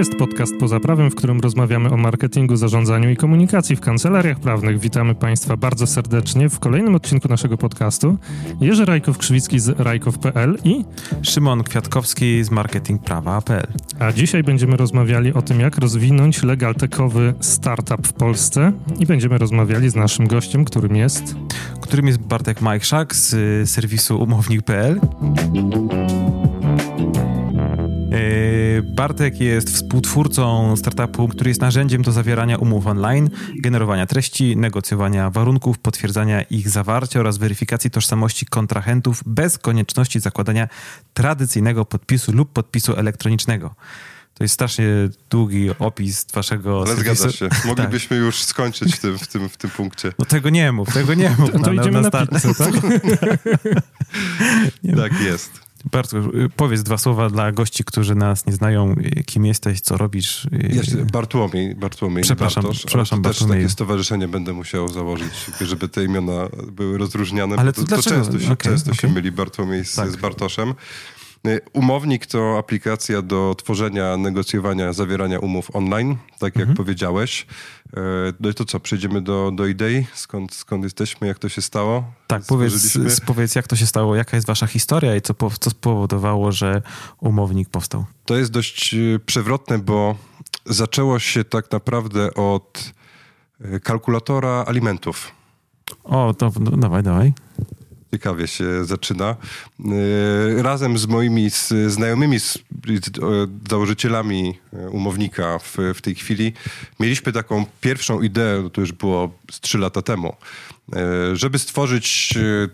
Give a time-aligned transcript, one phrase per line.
[0.00, 4.78] jest podcast poza prawem, w którym rozmawiamy o marketingu, zarządzaniu i komunikacji w kancelariach prawnych.
[4.78, 8.18] Witamy Państwa bardzo serdecznie w kolejnym odcinku naszego podcastu.
[8.60, 10.84] Jerzy Rajkow-Krzywicki z rajkow.pl i
[11.22, 13.66] Szymon Kwiatkowski z marketingprawa.pl.
[13.98, 19.38] A dzisiaj będziemy rozmawiali o tym, jak rozwinąć legal techowy startup w Polsce i będziemy
[19.38, 21.34] rozmawiali z naszym gościem, którym jest...
[21.80, 25.00] Którym jest Bartek Majchrzak z y, serwisu umownik.pl.
[28.82, 35.78] Bartek jest współtwórcą startupu, który jest narzędziem do zawierania umów online, generowania treści, negocjowania warunków,
[35.78, 40.68] potwierdzania ich zawarcia oraz weryfikacji tożsamości kontrahentów bez konieczności zakładania
[41.14, 43.74] tradycyjnego podpisu lub podpisu elektronicznego.
[44.34, 44.84] To jest strasznie
[45.30, 47.14] długi opis waszego Ale serwisu.
[47.14, 47.48] zgadza się.
[47.68, 50.12] Moglibyśmy już skończyć w tym, w, tym, w tym punkcie.
[50.18, 51.50] No tego nie mów, tego nie mów.
[51.52, 52.30] To, to idziemy na start.
[52.30, 52.72] pizzę, tak?
[54.96, 55.69] Tak jest.
[55.84, 58.92] Bartku, y, powiedz dwa słowa dla gości, którzy nas nie znają.
[59.18, 60.44] y, Kim jesteś, co robisz?
[60.44, 63.62] y, Bartłomiej, Bartłomiej Przepraszam, Bartosz, przepraszam, też Bartłomieju.
[63.62, 68.40] takie stowarzyszenie będę musiał założyć, żeby te imiona były rozróżniane, Ale to to, to często,
[68.40, 69.10] się, często się okej.
[69.10, 70.10] myli Bartłomiej z, Tak.
[70.10, 70.74] z Bartoszem.
[71.46, 76.76] Y, Umownik to aplikacja do tworzenia, negocjowania, zawierania umów online, tak jak Mhm.
[76.76, 77.46] powiedziałeś.
[77.86, 77.96] Y,
[78.40, 80.06] No i to co, przejdziemy do, do idei?
[80.14, 82.04] Skąd, skąd jesteśmy, jak to się stało?
[82.26, 86.52] Tak, powiedz, powiedz, jak to się stało, jaka jest wasza historia i co, co spowodowało,
[86.52, 86.82] że
[87.20, 88.04] umownik powstał.
[88.24, 90.16] To jest dość y, przewrotne, bo
[90.66, 92.92] zaczęło się tak naprawdę od
[93.82, 95.32] kalkulatora alimentów.
[96.04, 97.32] O, to no, dawaj, dawaj.
[98.10, 99.36] Ciekawie się zaczyna.
[100.58, 101.50] Y, Razem z moimi
[101.86, 102.60] znajomymi, z, e,
[103.70, 106.52] założycielami e, umownika w, w tej chwili,
[107.00, 110.36] mieliśmy taką pierwszą ideę, to już było z trzy lata temu,
[110.92, 112.68] e, żeby stworzyć e,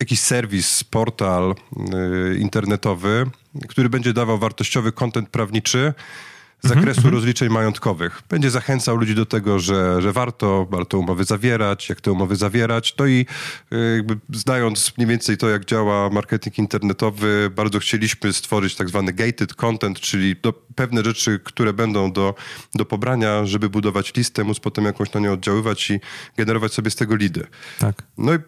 [0.00, 3.26] jakiś serwis, portal e, internetowy,
[3.68, 5.94] który będzie dawał wartościowy kontent prawniczy
[6.64, 8.22] z zakresu rozliczeń majątkowych.
[8.28, 12.94] Będzie zachęcał ludzi do tego, że, że warto, warto umowy zawierać, jak te umowy zawierać.
[12.98, 13.26] No i
[13.72, 19.12] e, jakby znając mniej więcej to, jak działa marketing internetowy, bardzo chcieliśmy stworzyć tak zwany
[19.12, 22.34] gated content, czyli do, pewne rzeczy, które będą do,
[22.74, 26.00] do pobrania, żeby budować listę, móc potem jakąś na nią oddziaływać i
[26.36, 27.46] generować sobie z tego lidy.
[27.78, 28.02] Tak.
[28.18, 28.38] No i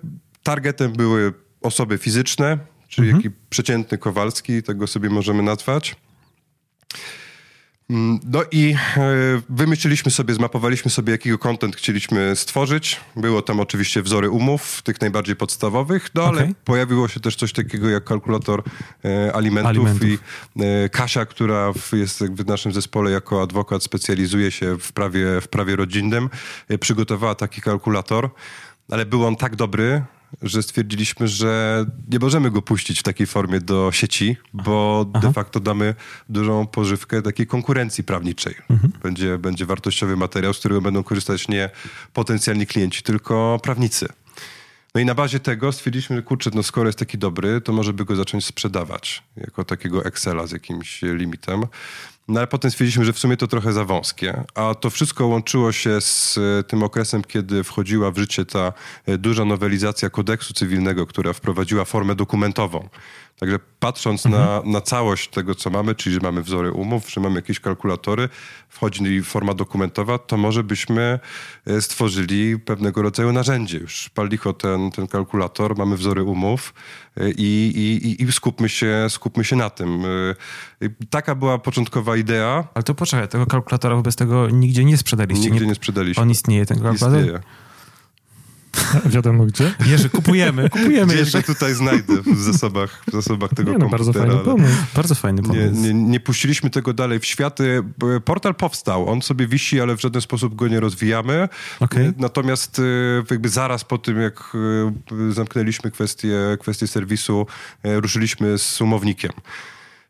[0.42, 3.22] targetem były osoby fizyczne, czyli Mhm.
[3.22, 5.96] taki przeciętny Kowalski, tego sobie możemy nazwać.
[7.90, 9.00] Mm, No i e,
[9.48, 13.00] wymyśliliśmy sobie, zmapowaliśmy sobie, jakiego content chcieliśmy stworzyć.
[13.16, 17.88] Było tam oczywiście wzory umów, tych najbardziej podstawowych, no ale pojawiło się też coś takiego
[17.88, 18.62] jak kalkulator
[19.04, 20.08] e, alimentów, Alimentów.
[20.08, 20.18] i
[20.62, 25.76] e, Kasia, która jest w naszym zespole jako adwokat, specjalizuje się w prawie, w prawie
[25.76, 26.30] rodzinnym,
[26.80, 28.30] przygotowała taki kalkulator,
[28.90, 30.02] ale był on tak dobry,
[30.42, 35.60] że stwierdziliśmy, że nie możemy go puścić w takiej formie do sieci, bo de facto
[35.60, 35.94] damy
[36.28, 38.54] dużą pożywkę takiej konkurencji prawniczej.
[39.02, 41.70] Będzie, będzie wartościowy materiał, z którego będą korzystać nie
[42.12, 44.08] potencjalni klienci, tylko prawnicy.
[44.94, 47.92] No i na bazie tego stwierdziliśmy, że kurczę, no skoro jest taki dobry, to może
[47.92, 51.64] by go zacząć sprzedawać jako takiego Excela z jakimś limitem.
[52.28, 54.44] No ale potem stwierdziliśmy, że w sumie to trochę za wąskie.
[54.54, 58.72] A to wszystko łączyło się z e, tym okresem, kiedy wchodziła w życie ta
[59.06, 62.88] e, duża nowelizacja kodeksu cywilnego, która wprowadziła formę dokumentową.
[63.40, 67.36] Także patrząc na, na całość tego, co mamy, czyli że mamy wzory umów, że mamy
[67.36, 68.28] jakieś kalkulatory,
[68.68, 71.18] wchodzi forma dokumentowa, to może byśmy
[71.66, 73.78] e, stworzyli pewnego rodzaju narzędzie.
[73.78, 76.74] Już pal licho ten, ten kalkulator, mamy wzory umów
[77.16, 80.02] e, i, i, i- skupmy, się, skupmy się na tym.
[80.82, 82.68] E, Taka była początkowa idea.
[82.74, 85.50] Ale to poczekaj, tego kalkulatora wobec tego nigdzie nie sprzedaliście.
[85.50, 86.22] Nigdzie nie sprzedaliśmy.
[86.22, 87.20] On istnieje, ten kalkulator?
[87.20, 87.40] Istnieje.
[89.14, 89.74] Wiadomo gdzie.
[89.86, 91.40] Jerzy, kupujemy, kupujemy Gdzieś jeszcze.
[91.42, 94.26] go tutaj znajdę w zasobach, w zasobach tego Nie no, bardzo komputera.
[94.26, 94.82] fajny ale- pomysł.
[94.96, 95.82] Bardzo fajny Nie, pomysł.
[95.82, 97.58] nie, nie puściliśmy tego dalej w świat.
[98.24, 101.48] Portal powstał, on sobie wisi, ale w żaden sposób go nie rozwijamy.
[101.80, 102.06] Okej.
[102.06, 102.82] Y, Natomiast y,
[103.30, 104.52] jakby zaraz po tym, jak
[105.30, 107.46] y, zamknęliśmy kwestię, kwestię serwisu,
[107.86, 109.32] y, ruszyliśmy z umownikiem.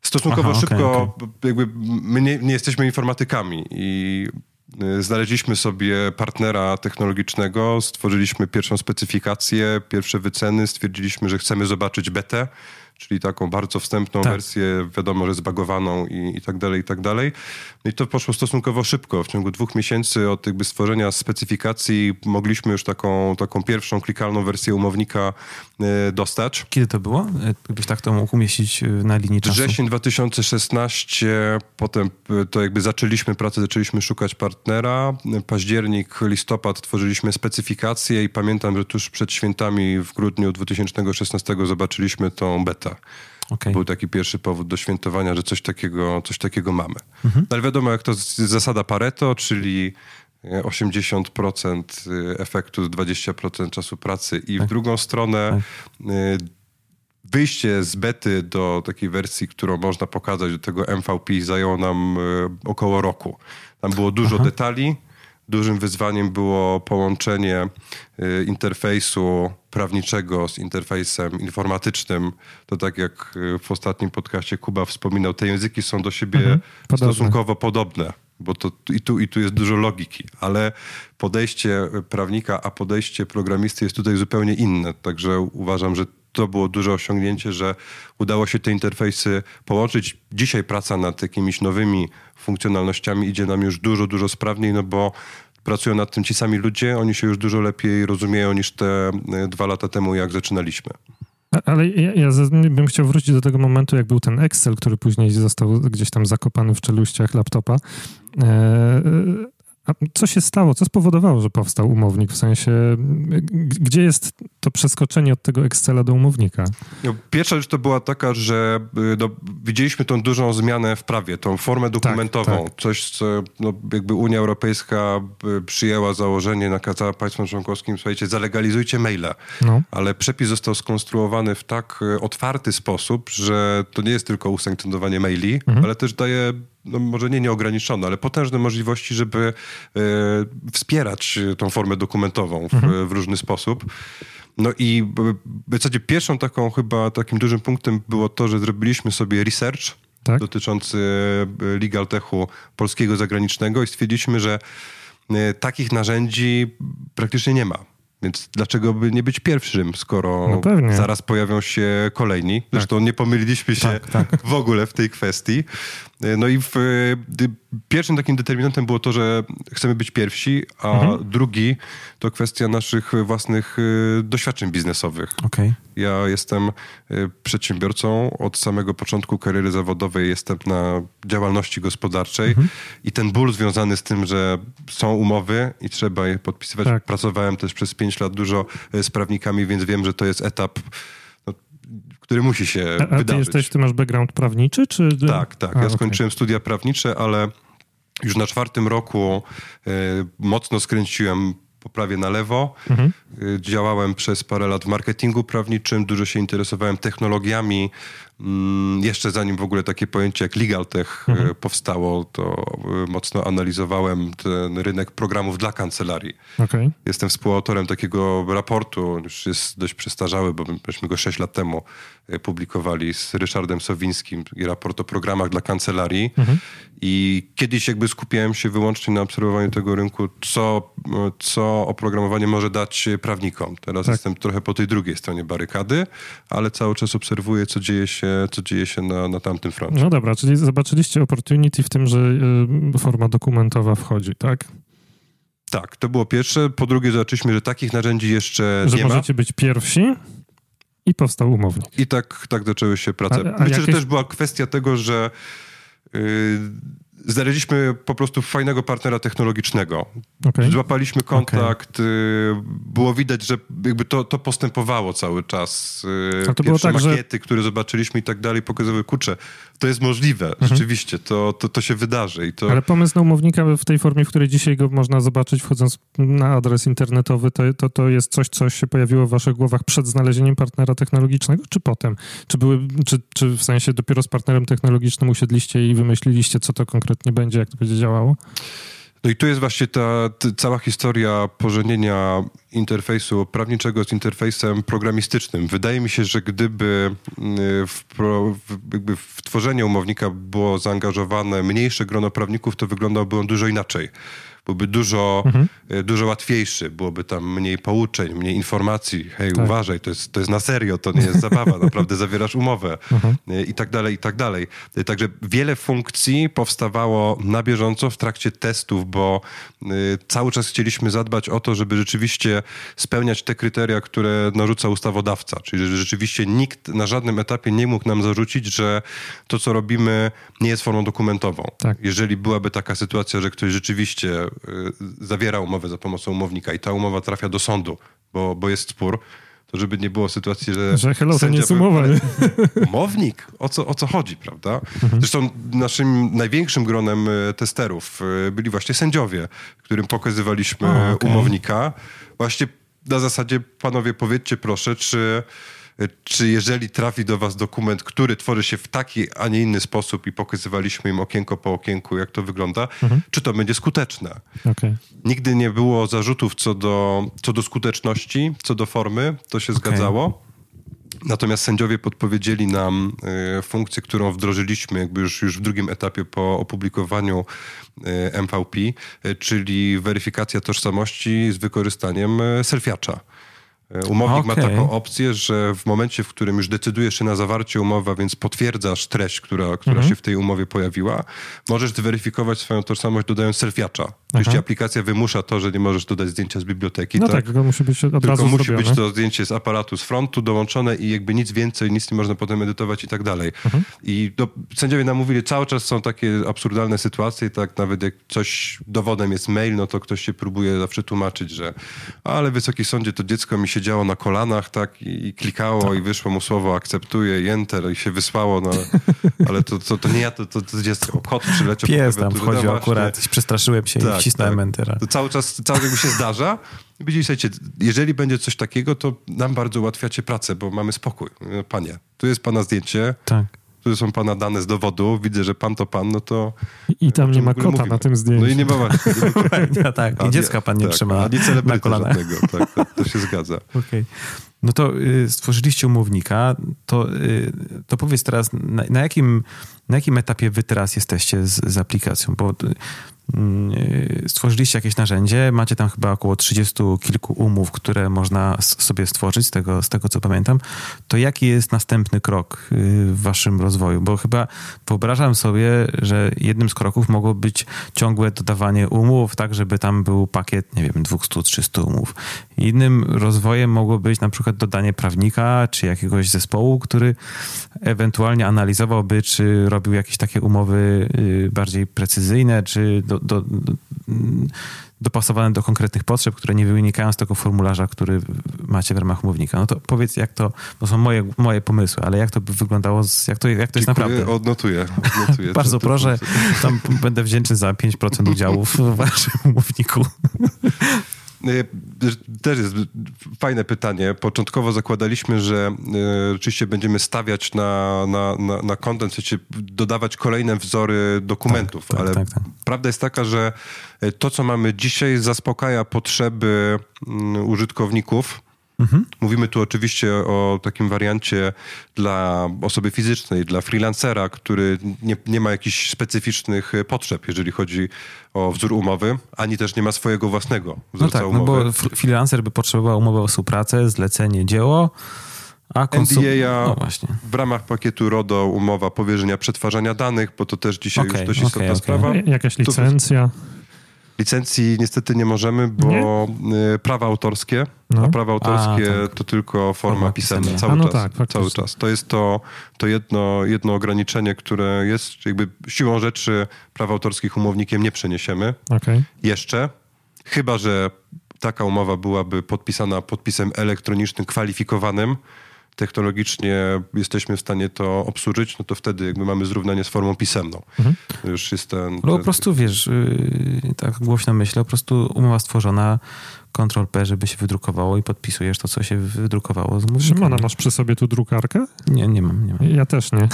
[0.02, 1.69] Stosunkowo Aha, okej, szybko, b- jakby
[2.02, 4.26] my nie, nie jesteśmy informatykami i
[5.00, 12.49] znaleźliśmy sobie partnera technologicznego, stworzyliśmy pierwszą specyfikację, pierwsze wyceny, stwierdziliśmy, że chcemy zobaczyć betę,
[12.99, 14.32] czyli taką bardzo wstępną Tak.
[14.32, 17.32] wersję, wiadomo, że zbagowaną i, i tak dalej, i tak dalej.
[17.84, 19.25] No i to poszło stosunkowo szybko.
[19.25, 24.75] W ciągu dwóch miesięcy od jakby stworzenia specyfikacji mogliśmy już taką, taką pierwszą klikalną wersję
[24.75, 25.32] umownika
[25.75, 25.75] y,
[26.12, 26.67] dostać.
[26.70, 27.20] Kiedy to było?
[27.20, 29.55] E, Gdybyś tak to mógł umieścić e, na linii czasu.
[29.55, 32.11] Wrzesień 2016, potem
[32.50, 35.12] to jakby zaczęliśmy pracę, zaczęliśmy szukać partnera.
[35.46, 42.64] Październik, listopad tworzyliśmy specyfikację i pamiętam, że tuż przed świętami w grudniu 2016 zobaczyliśmy tą
[42.64, 42.96] betę.
[43.50, 43.72] Okay.
[43.72, 46.94] Był taki pierwszy powód do świętowania, że coś takiego, coś takiego mamy.
[47.25, 47.46] Mhm.
[47.50, 49.93] No ale wiadomo, jak to zasada Pareto, czyli
[50.62, 51.82] 80%
[52.32, 54.66] e, efektu, 20% czasu pracy i tak.
[54.66, 56.10] w drugą stronę tak.
[56.10, 56.38] E,
[57.25, 62.69] wyjście z bety do takiej wersji, którą można pokazać do tego MVP zajęło nam e,
[62.70, 63.38] około roku.
[63.81, 64.44] Tam było dużo Aha.
[64.44, 64.96] detali.
[65.48, 67.69] Dużym wyzwaniem było połączenie
[68.46, 72.32] interfejsu prawniczego z interfejsem informatycznym.
[72.66, 76.60] To tak jak w ostatnim podcaście Kuba wspominał, te języki są do siebie mhm.
[76.96, 80.73] stosunkowo podobne bo to i tu, i tu jest dużo logiki, ale
[81.19, 84.94] podejście prawnika, a podejście programisty jest tutaj zupełnie inne.
[84.94, 87.75] Także uważam, że to było duże osiągnięcie, że
[88.19, 90.17] udało się te interfejsy połączyć.
[90.33, 95.12] Dzisiaj praca nad jakimiś nowymi funkcjonalnościami idzie nam już dużo, dużo sprawniej, no bo
[95.65, 99.49] pracują nad tym ci sami ludzie, oni się już dużo lepiej rozumieją niż te e,
[99.49, 100.93] dwa lata temu, jak zaczynaliśmy.
[101.65, 102.31] Ale ja, ja,
[102.71, 106.27] bym chciał wrócić do tego momentu, jak był ten Excel, który później został gdzieś tam
[106.27, 107.77] zakopany w czeluściach laptopa.
[108.43, 109.03] E,
[109.87, 110.75] a co się stało?
[110.75, 112.33] Co spowodowało, że powstał umownik?
[112.33, 112.73] W sensie,
[113.61, 116.65] gdzie jest to przeskoczenie od tego Excela do umownika?
[117.05, 119.31] No, pierwsza rzecz to była taka, że y, no,
[119.65, 122.56] widzieliśmy tą dużą zmianę w prawie, tą formę dokumentową.
[122.56, 122.81] Tak, tak.
[122.81, 125.21] Coś, co no, jakby Unia Europejska
[125.59, 129.35] y, przyjęła założenie, nakazała państwom członkowskim, słuchajcie, zalegalizujcie maile.
[129.62, 129.82] No.
[129.91, 135.21] Ale przepis został skonstruowany w tak y, otwarty sposób, że to nie jest tylko usankcjonowanie
[135.21, 135.85] maili, mhm.
[135.85, 136.53] ale też daje
[136.87, 139.53] no może nie nieograniczone, ale potężne możliwości, żeby
[139.97, 140.00] e,
[140.73, 143.09] wspierać tą formę dokumentową w, mhm.
[143.09, 143.85] w różny sposób.
[144.59, 145.05] No i
[145.69, 150.41] w zasadzie pierwszą taką chyba takim dużym punktem było to, że zrobiliśmy sobie research tak?
[150.41, 150.99] dotyczący
[151.61, 154.59] e, legal techu polskiego zagranicznego i stwierdziliśmy, że
[155.31, 156.77] e, takich narzędzi
[157.15, 157.79] praktycznie nie ma.
[158.23, 162.62] Więc dlaczego by nie być pierwszym, skoro no zaraz pojawią się kolejni?
[162.73, 163.05] Zresztą tak.
[163.05, 164.43] nie pomyliliśmy się tak, tak.
[164.44, 165.65] w ogóle w tej kwestii.
[166.21, 166.73] No i w,
[167.89, 171.31] pierwszym takim determinantem było to, że chcemy być pierwsi, a mhm.
[171.31, 171.77] drugi
[172.19, 175.31] to kwestia naszych własnych y, doświadczeń biznesowych.
[175.45, 175.75] Okay.
[175.97, 176.71] Ja jestem
[177.43, 182.69] przedsiębiorcą od samego początku kariery zawodowej, jestem na działalności gospodarczej mhm.
[183.05, 184.59] i ten ból związany z tym, że
[184.91, 186.87] są umowy i trzeba je podpisywać.
[186.87, 187.05] Tak.
[187.05, 190.79] Pracowałem też przez pięć lat dużo z prawnikami, więc wiem, że to jest etap
[192.26, 193.26] który musi się a, a wydarzyć.
[193.26, 195.08] ty jesteś, ty masz background prawniczy, czy...
[195.28, 195.76] Tak, tak.
[195.76, 196.37] A, ja skończyłem okay.
[196.37, 197.49] studia prawnicze, ale
[198.23, 199.43] już na czwartym roku
[199.87, 199.90] y,
[200.38, 202.75] mocno skręciłem poprawie na lewo.
[202.90, 203.12] Mhm.
[203.43, 207.90] Y, działałem przez parę lat w marketingu prawniczym, dużo się interesowałem technologiami,
[209.00, 211.55] jeszcze zanim w ogóle takie pojęcie jak legal tech e, mhm.
[211.55, 212.65] powstało, to
[213.05, 216.35] e, mocno analizowałem ten rynek programów dla kancelarii.
[216.59, 216.91] Okay.
[217.06, 221.83] Jestem współautorem takiego raportu, już jest dość przestarzały, bo myśmy go 6 lat temu
[222.29, 226.31] e, publikowali z Ryszardem Sowińskim i raport o programach dla kancelarii.
[226.39, 226.59] Mhm.
[227.00, 230.94] I kiedyś jakby skupiałem się wyłącznie na obserwowaniu tego rynku, co,
[231.39, 233.77] co oprogramowanie może dać prawnikom.
[233.77, 234.12] Teraz tak.
[234.12, 236.06] jestem trochę po tej drugiej stronie barykady,
[236.50, 240.05] ale cały czas obserwuję, co dzieje się się, co dzieje się na, na tamtym froncie.
[240.05, 242.19] No dobra, czyli zobaczyliście opportunity w tym, że
[242.94, 244.64] y, forma dokumentowa wchodzi, tak?
[245.70, 246.70] Tak, to było pierwsze.
[246.70, 249.08] Po drugie zobaczyliśmy, że takich narzędzi jeszcze że nie ma.
[249.08, 250.15] Że możecie być pierwsi
[251.06, 251.98] i powstał umownik.
[251.98, 253.36] I tak, tak zaczęły się prace.
[253.36, 253.86] A, a Myślę, jakieś...
[253.86, 255.31] że też była kwestia tego, że
[256.15, 256.20] yy,
[257.25, 260.06] znaleźliśmy po prostu fajnego partnera technologicznego.
[260.46, 260.70] Okay.
[260.70, 262.63] Złapaliśmy kontakt, okay.
[262.67, 266.03] było widać, że jakby to, to postępowało cały czas.
[266.05, 267.39] Y, A to Pierwsze było tak, makiety, że...
[267.39, 269.37] które zobaczyliśmy i tak dalej, pokazywały, kurczę,
[269.79, 270.69] to jest możliwe, mhm.
[270.69, 272.47] rzeczywiście, to, to, to się wydarzy.
[272.47, 272.71] I to...
[272.71, 276.55] Ale pomysł na umownika w tej formie, w której dzisiaj go można zobaczyć, wchodząc na
[276.55, 280.56] adres internetowy, to, to, to jest coś, co się pojawiło w waszych głowach przed znalezieniem
[280.56, 282.17] partnera technologicznego, czy potem?
[282.47, 286.87] Czy, były, czy, czy w sensie dopiero z partnerem technologicznym usiedliście i wymyśliliście, co to
[286.87, 288.37] konkretnie będzie, jak to będzie działało?
[289.25, 295.67] No i tu jest właśnie ta, ta, cała historia pożenienia interfejsu prawniczego z interfejsem programistycznym.
[295.67, 302.31] Wydaje mi się, że gdyby mm, w, w, w tworzenie umownika było zaangażowane mniejsze grono
[302.31, 304.08] prawników, to wyglądałby on dużo inaczej
[304.67, 305.69] byłby dużo, mhm.
[305.89, 309.31] E, dużo łatwiejszy, byłoby tam mniej pouczeń, mniej informacji.
[309.37, 309.65] Hej, tak.
[309.65, 313.37] uważaj, to jest, to jest na serio, to nie jest zabawa, naprawdę zawierasz umowę mhm.
[313.49, 314.67] E, i tak dalej, i tak dalej.
[314.96, 319.41] E, także wiele funkcji powstawało na bieżąco w trakcie testów, bo
[320.29, 322.63] cały czas chcieliśmy zadbać o to, żeby rzeczywiście
[322.96, 328.08] spełniać te kryteria, które narzuca ustawodawca, czyli że rzeczywiście nikt na żadnym etapie nie mógł
[328.08, 329.03] nam zarzucić, że
[329.46, 330.31] to, co robimy,
[330.61, 331.65] nie jest formą dokumentową.
[331.79, 331.99] Tak.
[332.03, 334.46] Jeżeli byłaby taka sytuacja, że ktoś rzeczywiście
[335.20, 337.98] zawiera umowę za pomocą umownika i ta umowa trafia do sądu,
[338.32, 339.20] bo, bo jest spór,
[339.67, 340.98] to żeby nie było sytuacji, że...
[340.98, 342.03] Że hello, to nie jest umowa.
[342.89, 343.46] Umownik?
[343.58, 344.81] O co, o co chodzi, prawda?
[345.03, 345.20] Mhm.
[345.20, 349.48] Zresztą naszym największym gronem e, testerów e, byli właśnie sędziowie,
[349.82, 351.31] którym pokazywaliśmy okej.
[351.31, 351.93] umownika.
[352.39, 352.67] Właśnie
[353.06, 355.43] na zasadzie, panowie, powiedzcie proszę, czy,
[356.24, 360.26] czy jeżeli trafi do was dokument, który tworzy się w taki, a nie inny sposób
[360.26, 363.20] i pokazywaliśmy im okienko po okienku, jak to wygląda, Mhm.
[363.31, 364.41] czy to będzie skuteczne?
[364.65, 364.96] Okej.
[365.24, 370.46] Nigdy nie było zarzutów co do, co do skuteczności, co do formy, to się zgadzało.
[371.24, 373.12] Natomiast sędziowie podpowiedzieli nam
[373.58, 377.44] e, funkcję, którą wdrożyliśmy jakby już, już w drugim etapie po opublikowaniu
[378.05, 378.79] e, MVP,
[379.22, 383.20] e, czyli weryfikacja tożsamości z wykorzystaniem selfiacza.
[383.94, 384.64] E, Umownik ma Okej.
[384.64, 388.36] taką opcję, że w momencie, w którym już decydujesz się na zawarcie umowy, a więc
[388.36, 391.24] potwierdzasz treść, która, która się w tej umowie pojawiła,
[391.69, 394.12] możesz zweryfikować swoją tożsamość dodając selfiacza.
[394.34, 397.36] Jeśli aplikacja wymusza to, że nie możesz dodać zdjęcia z biblioteki, No tak?
[397.36, 398.88] tak, tylko musi być od Tylko razu musi zrobione.
[398.88, 402.34] być to zdjęcie z aparatu z frontu dołączone i jakby nic więcej, nic nie można
[402.34, 403.52] potem edytować i tak dalej.
[403.64, 403.84] Mhm.
[404.02, 408.78] I do, sędziowie nam mówili, cały czas są takie absurdalne sytuacje, tak nawet jak coś
[408.86, 411.74] dowodem jest mail, no to ktoś się próbuje zawsze tłumaczyć, że
[412.24, 415.99] ale Wysoki Sądzie to dziecko mi siedziało na kolanach, tak, i, i klikało Tak.
[415.99, 418.71] i wyszło mu słowo akceptuję enter i się wysłało, no
[419.49, 421.89] ale to, to, to nie ja, to, to, to dziecko, kot przyleciał.
[421.89, 424.97] Pies tam wchodził akurat, przestraszyłem się i wcisnąłem entera.
[424.97, 426.59] To cały czas, cały jakby się zdarza.
[427.01, 427.37] Widzicie,
[427.81, 431.29] jeżeli będzie coś takiego, to nam bardzo ułatwiacie pracę, bo mamy spokój.
[431.69, 433.47] Panie, tu jest pana zdjęcie, Tak.
[433.90, 436.52] Tu są pana dane z dowodu, widzę, że pan to pan, no to...
[437.00, 437.88] I tam nie ma kota mówimy?
[437.88, 438.44] na tym zdjęciu.
[438.44, 439.12] No i nie ma właśnie.
[439.22, 440.26] Nie ma, Ja, tak.
[440.26, 442.16] I dziecka pan nie tak, trzyma A nie na kolanach.
[442.16, 443.58] żadnego, tak, tak, to się zgadza.
[443.86, 444.05] Okej.
[444.62, 447.52] No to y, stworzyliście umownika, to, y,
[447.86, 449.43] to powiedz teraz, na, na, jakim,
[449.88, 452.34] na jakim etapie wy teraz jesteście z, z aplikacją?
[452.34, 452.55] Bo y,
[454.27, 459.51] stworzyliście jakieś narzędzie, macie tam chyba około 30 kilku umów, które można sobie stworzyć, z
[459.51, 460.59] tego, z tego co pamiętam.
[461.09, 462.77] To jaki jest następny krok y,
[463.13, 464.01] w waszym rozwoju?
[464.01, 464.47] Bo chyba
[464.89, 465.69] wyobrażam sobie,
[466.03, 470.83] że jednym z kroków mogło być ciągłe dodawanie umów, tak żeby tam był pakiet, nie
[470.83, 472.15] wiem, 200-300 umów.
[472.56, 477.15] Innym rozwojem mogło być na przykład dodanie prawnika, czy jakiegoś zespołu, który
[477.81, 483.73] ewentualnie analizowałby, czy robił jakieś takie umowy y, bardziej precyzyjne, czy do, do, do,
[485.01, 488.20] dopasowane do konkretnych potrzeb, które nie wynikają z tego formularza, który
[488.69, 489.58] macie w ramach umownika.
[489.58, 493.05] No to powiedz, jak to, to są moje, moje pomysły, ale jak to by wyglądało,
[493.05, 494.35] z, jak, to, jak to jest Dziękuję, naprawdę?
[494.35, 494.87] Odnotuję.
[495.15, 496.19] odnotuję Bardzo proszę,
[496.63, 500.06] tam będę wdzięczny za 5% udziałów w waszym umowniku.
[501.48, 501.67] Y,
[502.43, 502.74] Też jest
[503.38, 504.15] fajne pytanie.
[504.15, 505.76] Początkowo zakładaliśmy, że
[506.31, 511.96] y, oczywiście będziemy stawiać na, na, na, na content, sensie dodawać kolejne wzory dokumentów, Tak,
[511.96, 512.42] tak, ale tak, tak.
[512.64, 513.53] prawda jest taka, że
[514.03, 518.45] y, to, co mamy dzisiaj, zaspokaja potrzeby mm, użytkowników.
[518.79, 519.07] Mhm.
[519.21, 521.53] Mówimy tu oczywiście o takim wariancie
[521.95, 527.88] dla osoby fizycznej, dla freelancera, który nie, nie ma jakichś specyficznych potrzeb, jeżeli chodzi
[528.35, 531.62] o wzór umowy, ani też nie ma swojego własnego No wzorca tak, no umowy.
[531.64, 534.90] bo f- freelancer by potrzebował umowę o współpracę, zlecenie, dzieło,
[535.75, 536.25] a konsum...
[536.25, 536.77] NDA No
[537.31, 541.40] w ramach pakietu RODO umowa powierzenia przetwarzania danych, bo to też dzisiaj Okej, już dość
[541.40, 541.83] istotna okej, okej.
[541.83, 542.14] sprawa.
[542.27, 543.31] Jakaś To- licencja.
[544.18, 546.27] Licencji niestety nie możemy, bo
[546.75, 548.05] y, prawa autorskie, No.
[548.05, 549.14] a prawa autorskie A, tak.
[549.14, 550.59] to tylko forma Forma pisemna pisemna.
[550.61, 551.11] cały no czas.
[551.18, 551.75] tak, cały czas.
[551.77, 552.40] To jest to,
[552.79, 559.03] to jedno, jedno ograniczenie, które jest jakby siłą rzeczy praw autorskich umownikiem nie przeniesiemy Okej.
[559.23, 559.68] jeszcze,
[560.25, 560.90] chyba że
[561.40, 565.16] taka umowa byłaby podpisana podpisem elektronicznym kwalifikowanym,
[565.77, 570.62] technologicznie jesteśmy w stanie to obsłużyć, no to wtedy jakby mamy zrównanie z formą pisemną.
[570.79, 570.97] Mhm.
[571.23, 571.95] To Już jest ten...
[572.05, 575.99] No po prostu wiesz, yy, tak głośno myślę, po prostu umowa stworzona,
[576.57, 580.03] Ctrl P, żeby się wydrukowało i podpisujesz to, co się wydrukowało z.
[580.03, 581.66] Szymona, masz przy sobie tu drukarkę?
[581.87, 582.71] Nie, nie mam, nie mam.
[582.71, 583.29] Ja też nie.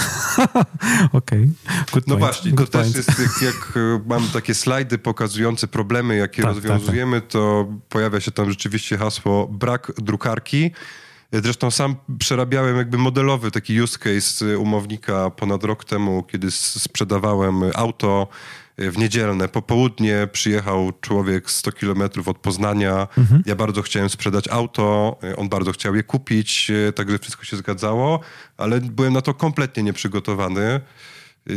[1.11, 1.51] Okej.
[1.93, 2.95] Good No właśnie, to Good też point.
[2.95, 8.31] jest, jak, jak e, mam takie slajdy pokazujące problemy, jakie Tak, rozwiązujemy, to pojawia się
[8.31, 10.71] tam rzeczywiście hasło brak drukarki.
[11.41, 18.27] Zresztą sam przerabiałem jakby modelowy taki use case umownika ponad rok temu, kiedy sprzedawałem auto
[18.77, 20.27] e, w niedzielne popołudnie.
[20.31, 23.07] Przyjechał człowiek 100 kilometrów od Poznania.
[23.45, 28.19] Ja bardzo chciałem sprzedać auto, e, on bardzo chciał je kupić, także wszystko się zgadzało,
[28.57, 30.81] ale byłem na to kompletnie nieprzygotowany.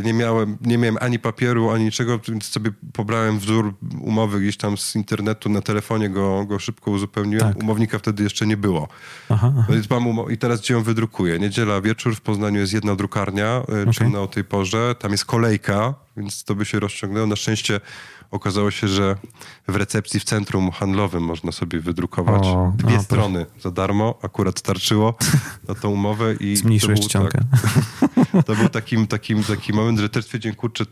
[0.05, 4.77] Nie miałem, nie miałem ani papieru, ani niczego, więc sobie pobrałem wzór umowy gdzieś tam
[4.77, 7.55] z internetu, na telefonie go, go szybko uzupełniłem.
[7.55, 7.63] Tak.
[7.63, 8.89] Umownika wtedy jeszcze nie było.
[9.29, 9.67] Aha, aha.
[9.73, 11.39] Więc mam umo- I teraz gdzie ją wydrukuję?
[11.39, 13.93] Niedziela wieczór, w Poznaniu jest jedna drukarnia, okay.
[13.93, 17.27] czynna o tej porze, tam jest kolejka, więc to by się rozciągnęło.
[17.27, 17.81] Na szczęście
[18.31, 19.17] okazało się, że
[19.69, 24.19] w recepcji w centrum handlowym można sobie wydrukować O, dwie no, strony za darmo.
[24.23, 25.15] Akurat starczyło
[25.69, 27.39] na tą umowę i Zmniejszyłeś czcionkę.
[28.33, 30.85] tak, to był takim, takim, taki moment, że też stwierdziłem, kurczę,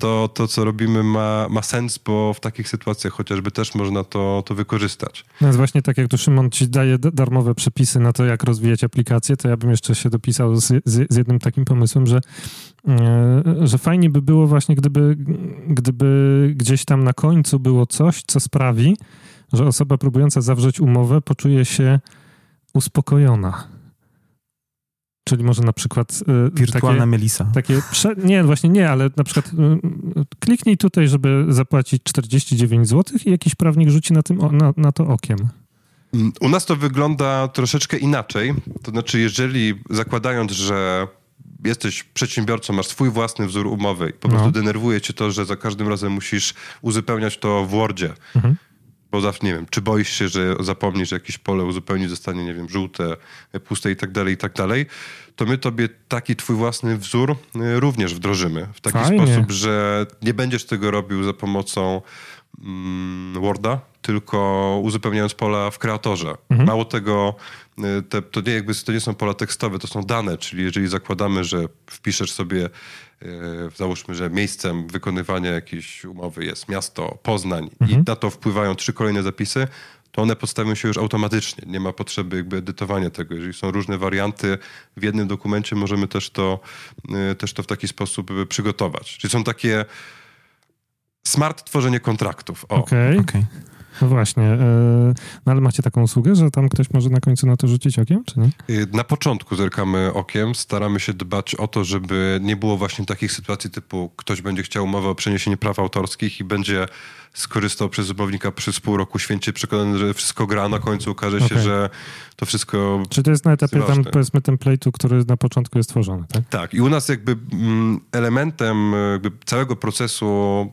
[0.00, 4.42] to, to co robimy ma, ma sens, bo w takich sytuacjach chociażby też można to,
[4.46, 5.24] to wykorzystać.
[5.40, 8.84] No jest właśnie tak, jak tu Szymon ci daje darmowe przepisy na to, jak rozwijać
[8.84, 12.20] aplikacje, to ja bym jeszcze się dopisał z, z, z jednym takim pomysłem, że,
[13.62, 15.16] że fajnie by było właśnie, gdyby,
[15.68, 18.96] gdyby gdzieś tam na końcu było coś, co sprawi,
[19.52, 22.00] że osoba próbująca zawrzeć umowę poczuje się
[22.74, 23.68] uspokojona.
[25.28, 27.44] Czyli może na przykład e, Wirtualna takie, Melisa.
[27.54, 28.14] takie prze...
[28.24, 29.56] nie, właśnie nie, ale na przykład y,
[30.38, 35.06] kliknij tutaj, żeby zapłacić 49 zł i jakiś prawnik rzuci na, tym, na, na to
[35.06, 35.38] okiem.
[36.14, 38.54] Mm, U nas to wygląda troszeczkę inaczej.
[38.82, 41.06] To znaczy, jeżeli zakładając, że
[41.64, 44.34] jesteś przedsiębiorcą, masz swój własny wzór umowy i po No.
[44.34, 48.56] prostu denerwuje cię to, że za każdym razem musisz uzupełniać to w Wordzie, Mhm.
[49.10, 52.68] bo zawsze, nie wiem, czy boisz się, że zapomnisz jakieś pole uzupełnić, zostanie, nie wiem,
[52.68, 53.16] żółte,
[53.64, 54.86] puste i tak dalej, i tak dalej,
[55.36, 58.68] to my tobie taki twój własny wzór y, również wdrożymy.
[58.74, 59.26] W taki Fajnie.
[59.26, 62.02] sposób, że nie będziesz tego robił za pomocą
[62.64, 66.34] mm, Worda, tylko uzupełniając pola w kreatorze.
[66.50, 66.66] Mhm.
[66.68, 67.34] Mało tego,
[67.78, 70.88] y, te, to, nie jakby, to nie są pola tekstowe, to są dane, czyli jeżeli
[70.88, 72.66] zakładamy, że wpiszesz sobie,
[73.22, 73.28] y,
[73.76, 79.22] załóżmy, że miejscem wykonywania jakiejś umowy jest miasto Poznań i na to wpływają trzy kolejne
[79.22, 79.68] zapisy,
[80.12, 81.64] to one podstawią się już automatycznie.
[81.66, 83.34] Nie ma potrzeby jakby edytowania tego.
[83.34, 84.58] Jeżeli są różne warianty
[84.96, 86.60] w jednym dokumencie, możemy też to,
[87.32, 89.18] y, też to w taki sposób przygotować.
[89.18, 89.84] Czyli są takie
[91.26, 92.64] smart tworzenie kontraktów.
[92.68, 93.44] Okej, Okej.
[94.02, 94.42] No właśnie.
[94.42, 95.14] e,
[95.46, 98.24] No ale macie taką usługę, że tam ktoś może na końcu na to rzucić okiem,
[98.24, 98.50] czy nie?
[98.70, 103.32] Y, Na początku zerkamy okiem, staramy się dbać o to, żeby nie było właśnie takich
[103.32, 106.86] sytuacji typu ktoś będzie chciał umowę o przeniesienie praw autorskich i będzie
[107.34, 111.38] skorzystał przez umownika przez pół roku święcie przekonany, że wszystko gra, a na końcu okaże
[111.40, 111.62] się, Okej.
[111.62, 111.90] że
[112.36, 114.04] to wszystko Czy to jest na etapie tam ważne.
[114.04, 116.48] powiedzmy template'u, który na początku jest tworzony, tak?
[116.48, 120.26] Tak, i u nas jakby mm, elementem e, jakby całego procesu,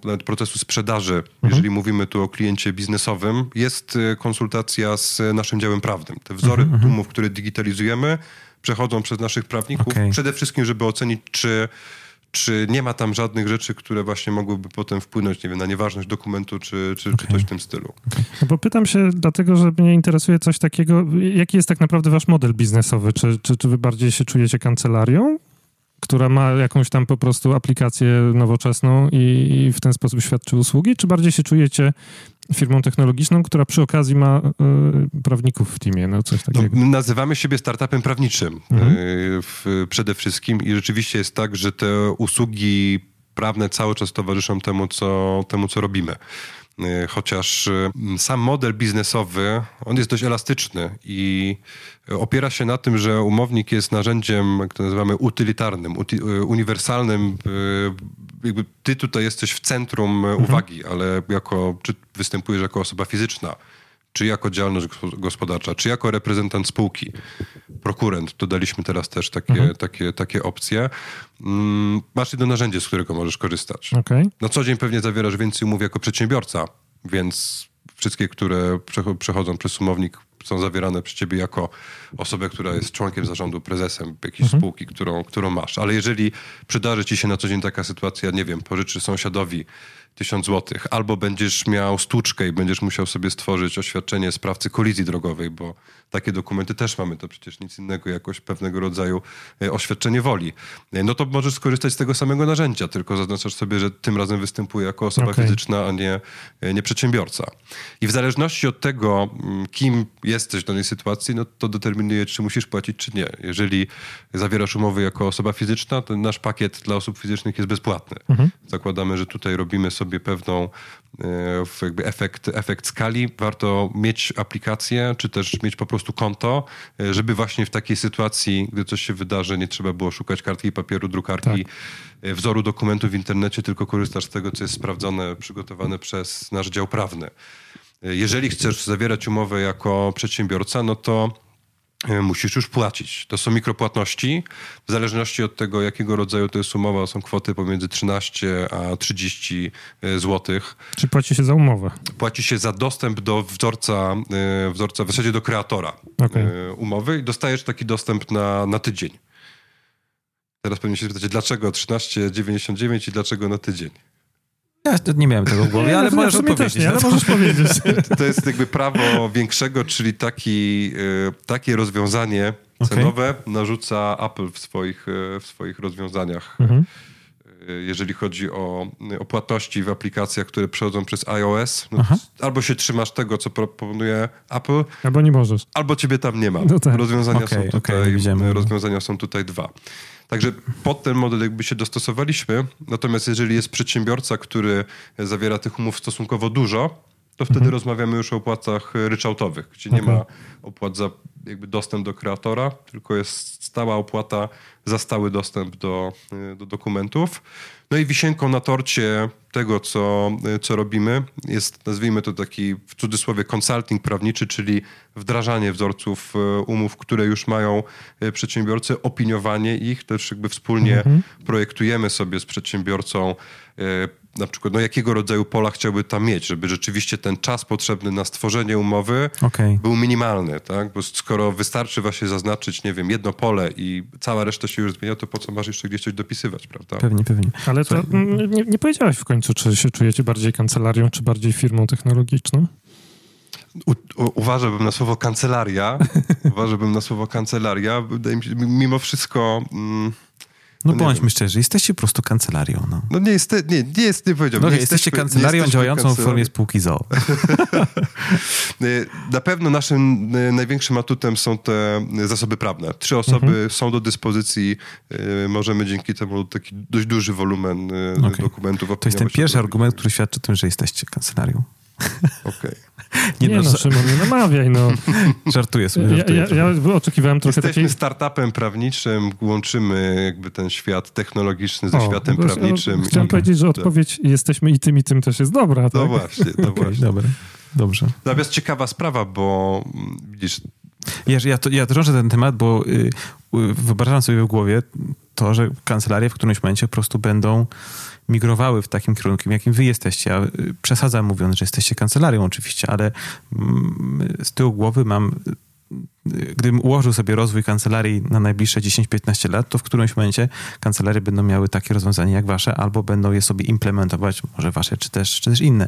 [0.04, 5.82] nawet procesu sprzedaży, jeżeli mówimy tu o kliencie biznesowym, jest e, konsultacja z naszym działem
[5.82, 6.17] prawnym.
[6.24, 8.17] Te wzory umów, które digitalizujemy,
[8.62, 10.12] przechodzą przez naszych prawników, Okej.
[10.12, 11.69] przede wszystkim, żeby ocenić, czy,
[12.32, 16.08] czy nie ma tam żadnych rzeczy, które właśnie mogłyby potem wpłynąć, nie wiem, na nieważność
[16.08, 17.94] dokumentu, czy, czy, czy coś w tym stylu.
[18.41, 22.28] No bo pytam się dlatego, że mnie interesuje coś takiego, jaki jest tak naprawdę wasz
[22.28, 23.13] model biznesowy?
[23.13, 25.38] Czy, czy, czy wy bardziej się czujecie kancelarią,
[26.01, 31.07] która ma jakąś tam po prostu aplikację nowoczesną i, w ten sposób świadczy usługi, czy
[31.07, 31.93] bardziej się czujecie
[32.53, 34.41] firmą technologiczną, która przy okazji ma
[35.17, 36.75] y, prawników w teamie, no coś No, takiego?
[36.75, 38.91] my nazywamy siebie startupem prawniczym Mhm.
[38.91, 38.97] y,
[39.41, 42.99] w, przede wszystkim i rzeczywiście jest tak, że te usługi
[43.35, 46.15] prawne cały czas towarzyszą temu, co, temu, co robimy.
[46.79, 51.57] Y, Chociaż y, sam model biznesowy, on jest dość elastyczny i
[52.19, 57.38] opiera się na tym, że umownik jest narzędziem, jak to nazywamy, utylitarnym, y, uniwersalnym.
[58.43, 63.55] Jakby ty tutaj jesteś w centrum y, uwagi, ale jako, czy występujesz jako osoba fizyczna,
[64.13, 67.12] czy jako działalność gos- gospodarcza, czy jako reprezentant spółki,
[67.84, 70.89] prokurent, dodaliśmy teraz też takie, takie, takie opcje.
[71.45, 73.91] Mm, Masz jedno narzędzie, z którego możesz korzystać.
[73.93, 74.26] Okej.
[74.41, 76.65] Na co dzień pewnie zawierasz więcej umów jako przedsiębiorca,
[77.06, 81.69] więc wszystkie, które przecho- przechodzą przez umownik są zawierane przez ciebie jako
[82.17, 85.78] osobę, która jest członkiem zarządu, prezesem jakiejś spółki, którą, którą masz.
[85.78, 86.32] Ale jeżeli
[86.67, 89.65] przydarzy ci się na co dzień taka sytuacja, nie wiem, pożyczy sąsiadowi
[90.15, 95.50] tysiąc złotych, albo będziesz miał stłuczkę i będziesz musiał sobie stworzyć oświadczenie sprawcy kolizji drogowej,
[95.50, 95.76] bo
[96.10, 99.21] takie dokumenty też mamy, to przecież nic innego, jakoś pewnego rodzaju
[99.62, 100.54] e, oświadczenie woli,
[100.93, 104.39] E, no to możesz skorzystać z tego samego narzędzia, tylko zaznaczasz sobie, że tym razem
[104.39, 105.43] występuje jako osoba Okej.
[105.43, 106.19] fizyczna, a nie,
[106.62, 107.45] e, nie przedsiębiorca.
[108.02, 112.41] I w zależności od tego, mm, kim jesteś w danej sytuacji, no to determinuje, czy
[112.41, 113.28] musisz płacić, czy nie.
[113.43, 113.88] Jeżeli
[114.34, 118.17] zawierasz umowy jako osoba fizyczna, to nasz pakiet dla osób fizycznych jest bezpłatny.
[118.67, 120.69] Zakładamy, że tutaj robimy sobie pewną
[121.23, 123.29] e, jakby efekt, efekt skali.
[123.39, 126.65] Warto mieć aplikację, czy też mieć po prostu konto,
[126.99, 130.71] e, żeby właśnie w takiej sytuacji, gdy coś się wydarzy, nie trzeba było szukać kartki
[130.71, 131.65] papieru, drukarki,
[132.21, 136.69] e, wzoru dokumentu w internecie, tylko korzystasz z tego, co jest sprawdzone, przygotowane przez nasz
[136.69, 137.29] dział prawny.
[138.01, 141.33] Jeżeli chcesz zawierać umowę jako przedsiębiorca, no to
[142.21, 143.25] musisz już płacić.
[143.25, 144.43] To są mikropłatności.
[144.87, 149.71] W zależności od tego, jakiego rodzaju to jest umowa, są kwoty pomiędzy 13 a 30
[150.17, 150.75] złotych.
[150.95, 151.91] Czy płaci się za umowę?
[152.17, 154.15] Płaci się za dostęp do wzorca,
[154.67, 159.17] e, wzorca w zasadzie do kreatora e, umowy i dostajesz taki dostęp na, na tydzień.
[160.61, 163.89] Teraz pewnie się spytacie, dlaczego 13,99 i dlaczego na tydzień?
[164.86, 166.76] Ja nie miałem tego w głowie, ale możesz odpowiedzieć.
[166.76, 167.67] Nie, ale możesz powiedzieć.
[168.17, 172.54] To jest jakby prawo większego, czyli taki, y, takie rozwiązanie
[172.89, 173.54] cenowe okay.
[173.54, 176.58] narzuca Apple w swoich, y, w swoich rozwiązaniach.
[176.60, 176.84] Mhm.
[177.88, 178.88] Jeżeli chodzi o,
[179.19, 182.04] o płatności w aplikacjach, które przechodzą przez iOS, no
[182.39, 185.65] albo się trzymasz tego, co proponuje Apple, albo nie możesz.
[185.74, 186.60] Albo ciebie tam nie ma.
[186.65, 186.95] No tak.
[186.95, 189.69] rozwiązania, okay, są tutaj, okay, rozwiązania są tutaj dwa.
[190.28, 190.52] Także
[190.84, 192.65] pod ten model jakby się dostosowaliśmy.
[192.88, 194.86] Natomiast jeżeli jest przedsiębiorca, który
[195.19, 197.04] zawiera tych umów stosunkowo dużo,
[197.36, 197.71] to wtedy mhm.
[197.71, 200.02] rozmawiamy już o opłatach ryczałtowych, gdzie okay.
[200.02, 200.26] nie ma
[200.63, 201.10] opłat za
[201.45, 204.50] jakby dostęp do kreatora, tylko jest stała opłata
[204.86, 206.13] za stały dostęp do,
[206.58, 207.41] do dokumentów.
[207.91, 213.44] No i wisienką na torcie tego, co, co robimy, jest, nazwijmy to taki w cudzysłowie
[213.44, 214.82] consulting prawniczy, czyli
[215.15, 217.84] wdrażanie wzorców e, umów, które już mają
[218.20, 221.24] e, przedsiębiorcy, opiniowanie ich, też jakby wspólnie mhm.
[221.46, 223.36] projektujemy sobie z przedsiębiorcą
[223.78, 223.84] e,
[224.38, 228.26] na przykład, no jakiego rodzaju pola chciałby tam mieć, żeby rzeczywiście ten czas potrzebny na
[228.26, 229.80] stworzenie umowy okay.
[229.84, 230.94] był minimalny, tak?
[230.94, 235.15] Bo skoro wystarczy właśnie zaznaczyć, nie wiem, jedno pole i cała reszta się już zmienia,
[235.15, 236.98] to po co masz jeszcze gdzieś coś dopisywać, prawda?
[236.98, 237.52] Pewnie, pewnie.
[237.65, 237.96] Ale to
[238.48, 242.67] nie, nie powiedziałeś w końcu, czy się czujecie bardziej kancelarią, czy bardziej firmą technologiczną?
[243.86, 246.00] U, u, uważałbym na słowo kancelaria.
[246.54, 248.02] uważałbym na słowo kancelaria.
[248.02, 249.63] Wydaje mi się, mimo wszystko...
[249.72, 250.12] Mm,
[250.86, 252.88] no, no bądźmy szczerzy, jesteście po prostu kancelarią.
[252.89, 254.70] No, no nie, jest, nie, nie jest, nie powiedziałbym.
[254.70, 256.24] No, nie jesteście kancelarią nie działającą kancelarią.
[256.24, 257.06] w formie spółki ZOO.
[259.32, 262.94] Na pewno naszym e, największym atutem są te zasoby prawne.
[263.00, 263.70] Trzy osoby mhm.
[263.70, 264.78] są do dyspozycji.
[265.10, 268.41] E, możemy dzięki temu taki dość duży wolumen e, okay.
[268.41, 271.63] dokumentów To jest ten pierwszy argument, który świadczy o tym, że jesteście kancelarią.
[272.44, 272.60] Okej.
[272.60, 272.76] Okay.
[273.41, 274.91] Nie, nie no, no Szymon, nie namawiaj, no.
[275.54, 276.10] żartuję sobie.
[276.17, 277.89] Żartuję ja, ja, ja, oczekiwałem trochę Jesteśmy takiej...
[277.89, 283.04] startupem prawniczym, łączymy jakby ten świat technologiczny ze o, światem prawniczym.
[283.04, 283.30] Chciałem i...
[283.30, 285.84] powiedzieć, że odpowiedź jesteśmy i tym, i tym też jest dobra.
[285.84, 286.08] No tak?
[286.08, 287.06] właśnie, no okay, właśnie.
[287.06, 287.24] Dobra,
[287.76, 288.08] dobrze.
[288.26, 290.62] Natomiast ciekawa sprawa, bo mm, widzisz...
[291.28, 293.10] Ja, ja, to, ja drążę ten temat, bo y,
[293.74, 294.82] wyobrażam sobie w głowie
[295.36, 297.65] to, że kancelarie w którymś momencie po prostu będą
[298.29, 300.29] migrowały w takim kierunku, jakim wy jesteście.
[300.29, 303.12] Ja y, przesadzam mówiąc, że jesteście kancelarią oczywiście, ale
[303.55, 305.55] mm, z tyłu głowy mam y,
[306.57, 311.43] gdybym ułożył sobie rozwój kancelarii na najbliższe 10-15 lat, to w którymś momencie kancelarie będą
[311.43, 315.49] miały takie rozwiązania jak wasze, albo będą je sobie implementować, może wasze, czy też, czy
[315.49, 315.88] też inne.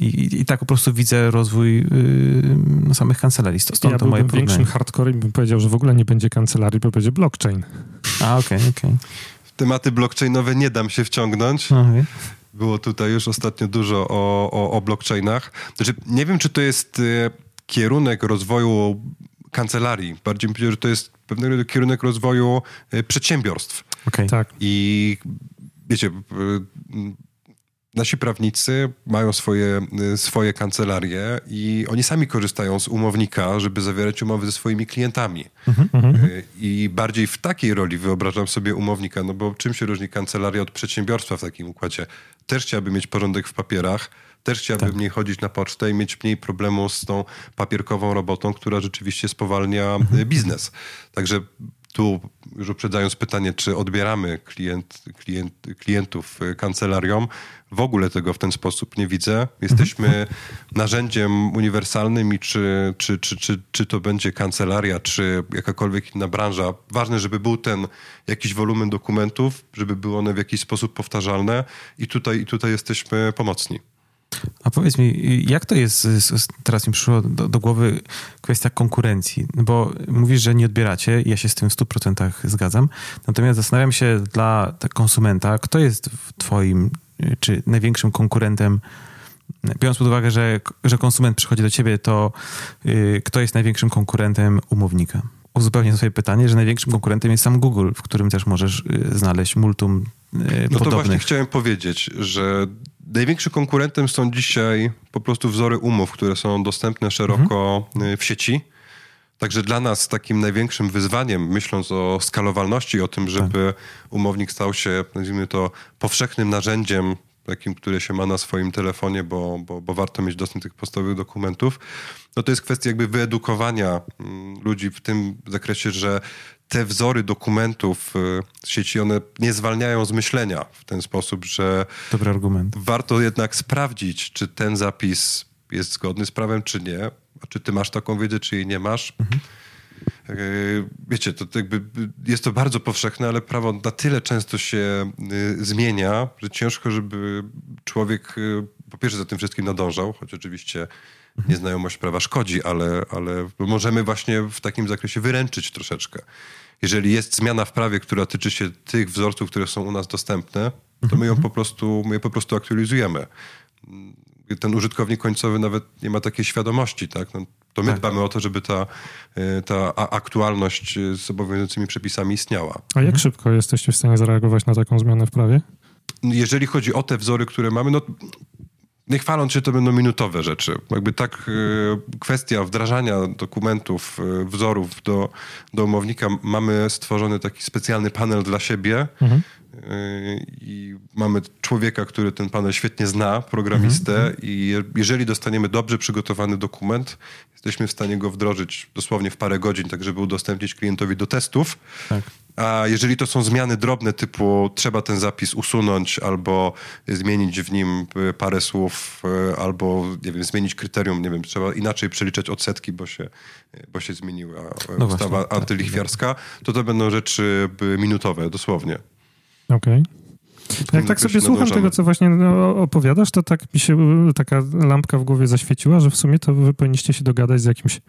[0.00, 1.86] I, i tak po prostu widzę rozwój
[2.88, 3.60] yy, samych kancelarii.
[3.60, 6.90] Stąd ja to moje większym hardcore bym powiedział, że w ogóle nie będzie kancelarii, bo
[6.90, 7.62] będzie blockchain.
[8.20, 8.90] A, okej, okay, okej.
[8.90, 11.72] Okay tematy blockchainowe nie dam się wciągnąć.
[11.72, 12.04] Okay.
[12.54, 15.52] Było tutaj już ostatnio dużo o, o, o blockchainach.
[15.76, 17.30] Znaczy, nie wiem, czy to jest e,
[17.66, 19.00] kierunek rozwoju
[19.50, 20.16] kancelarii.
[20.24, 23.84] Bardziej bym powiedział, że to jest pewnego kierunek rozwoju e, przedsiębiorstw.
[24.06, 24.26] Okay.
[24.26, 24.48] Tak.
[24.60, 25.16] I
[25.88, 26.10] wiecie,
[27.94, 29.80] nasi prawnicy mają swoje,
[30.14, 35.44] y, swoje kancelarie i oni sami korzystają z umownika, żeby zawierać umowy ze swoimi klientami.
[35.68, 36.24] Mhm, mhm.
[36.24, 40.62] Y, I bardziej w takiej roli wyobrażam sobie umownika, no bo czym się różni kancelaria
[40.62, 42.06] od przedsiębiorstwa w takim układzie?
[42.46, 44.10] Też chciałby mieć porządek w papierach,
[44.42, 44.96] też chciałbym tak.
[44.96, 47.24] mniej chodzić na pocztę i mieć mniej problemu z tą
[47.56, 50.24] papierkową robotą, która rzeczywiście spowalnia mhm.
[50.24, 50.72] biznes.
[51.12, 51.40] Także
[51.92, 52.20] tu
[52.56, 57.28] już uprzedzając pytanie, czy odbieramy klient, klient, klientów kancelariom,
[57.72, 59.48] w ogóle tego w ten sposób nie widzę.
[59.60, 60.26] Jesteśmy mhm.
[60.72, 66.74] narzędziem uniwersalnym i czy, czy, czy, czy, czy to będzie kancelaria, czy jakakolwiek inna branża,
[66.90, 67.86] ważne, żeby był ten
[68.26, 71.64] jakiś wolumen dokumentów, żeby były one w jakiś sposób powtarzalne
[71.98, 73.91] i tutaj, i tutaj jesteśmy pomocni.
[74.64, 76.08] A powiedz mi, jak to jest,
[76.62, 78.00] teraz mi przyszło do, do, głowy
[78.40, 82.88] kwestia konkurencji, no bo mówisz, że nie odbieracie, ja się z tym w 100% zgadzam,
[83.26, 86.90] natomiast zastanawiam się dla konsumenta, kto jest twoim,
[87.40, 88.80] czy największym konkurentem,
[89.80, 92.32] biorąc pod uwagę, że, że konsument przychodzi do ciebie, to
[92.84, 95.22] yy, kto jest największym konkurentem umownika?
[95.54, 99.56] Uzupełnię swoje pytanie, że największym konkurentem jest sam Google, w którym też możesz yy, znaleźć
[99.56, 100.82] multum yy, no podobnych.
[100.82, 102.66] to właśnie chciałem powiedzieć, że
[103.14, 108.16] Największym konkurentem są dzisiaj po prostu wzory umów, które są dostępne szeroko mhm.
[108.16, 108.60] w sieci.
[109.38, 114.12] Także dla nas takim największym wyzwaniem, myśląc o skalowalności, o tym, żeby tak.
[114.12, 119.58] umownik stał się, nazwijmy to, powszechnym narzędziem, takim, które się ma na swoim telefonie, bo,
[119.58, 121.80] bo, bo warto mieć dostęp do tych podstawowych dokumentów,
[122.36, 126.20] no to jest kwestia jakby wyedukowania mm, ludzi w tym zakresie, że
[126.72, 128.12] te wzory dokumentów
[128.64, 132.74] z y, sieci, one nie zwalniają z myślenia w ten sposób, że Dobry argument.
[132.78, 137.10] warto jednak sprawdzić, czy ten zapis jest zgodny z prawem, czy nie.
[137.42, 139.12] A czy ty masz taką wiedzę, czy jej nie masz.
[139.20, 139.40] Mhm.
[141.08, 141.80] wiecie, to jakby
[142.26, 145.12] jest to bardzo powszechne, ale prawo na tyle często się
[145.58, 147.44] zmienia, że ciężko, żeby
[147.84, 148.36] człowiek
[148.90, 150.88] po pierwsze za tym wszystkim nadążał, choć oczywiście
[151.48, 156.22] nieznajomość prawa szkodzi, ale, ale możemy właśnie w takim zakresie wyręczyć troszeczkę.
[156.82, 160.72] Jeżeli jest zmiana w prawie, która tyczy się tych wzorców, które są u nas dostępne,
[161.10, 163.26] to my ją po prostu, my je po prostu aktualizujemy.
[164.60, 167.34] Ten użytkownik końcowy nawet nie ma takiej świadomości, tak?
[167.34, 167.98] No, to my tak.
[167.98, 168.86] dbamy o to, żeby ta,
[169.34, 172.74] e, ta aktualność z obowiązującymi przepisami istniała.
[172.94, 173.18] A jak mhm.
[173.18, 175.60] szybko jesteście w stanie zareagować na taką zmianę w prawie?
[176.22, 178.00] Jeżeli chodzi o te wzory, które mamy, no
[179.12, 180.74] nie chwaląc się, to będą minutowe rzeczy.
[180.90, 185.28] Jakby tak y, kwestia wdrażania dokumentów, y, wzorów do,
[185.74, 189.42] do umownika, mamy stworzony taki specjalny panel dla siebie mhm.
[189.74, 194.36] y, i mamy człowieka, który ten panel świetnie zna, programistę mhm.
[194.42, 197.18] i jeżeli dostaniemy dobrze przygotowany dokument,
[197.52, 201.78] jesteśmy w stanie go wdrożyć dosłownie w parę godzin, tak żeby udostępnić klientowi do testów.
[202.08, 202.22] Tak.
[202.56, 206.72] A jeżeli to są zmiany drobne typu trzeba ten zapis usunąć albo
[207.08, 211.74] zmienić w nim e, parę słów e, albo nie wiem, zmienić kryterium, nie wiem, trzeba
[211.74, 213.28] inaczej przeliczać odsetki, bo się,
[213.92, 214.64] bo się zmieniła e,
[214.98, 215.58] no ustawa właśnie, tak.
[215.58, 216.34] antylichwiarska,
[216.64, 218.98] to to będą rzeczy minutowe, dosłownie.
[219.68, 220.02] Okej.
[220.02, 220.22] Okay.
[220.92, 223.96] Jak tak sobie słucham tego, co właśnie no, opowiadasz, to tak mi się
[224.34, 228.00] taka lampka w głowie zaświeciła, że w sumie to wy powinniście się dogadać z jakimś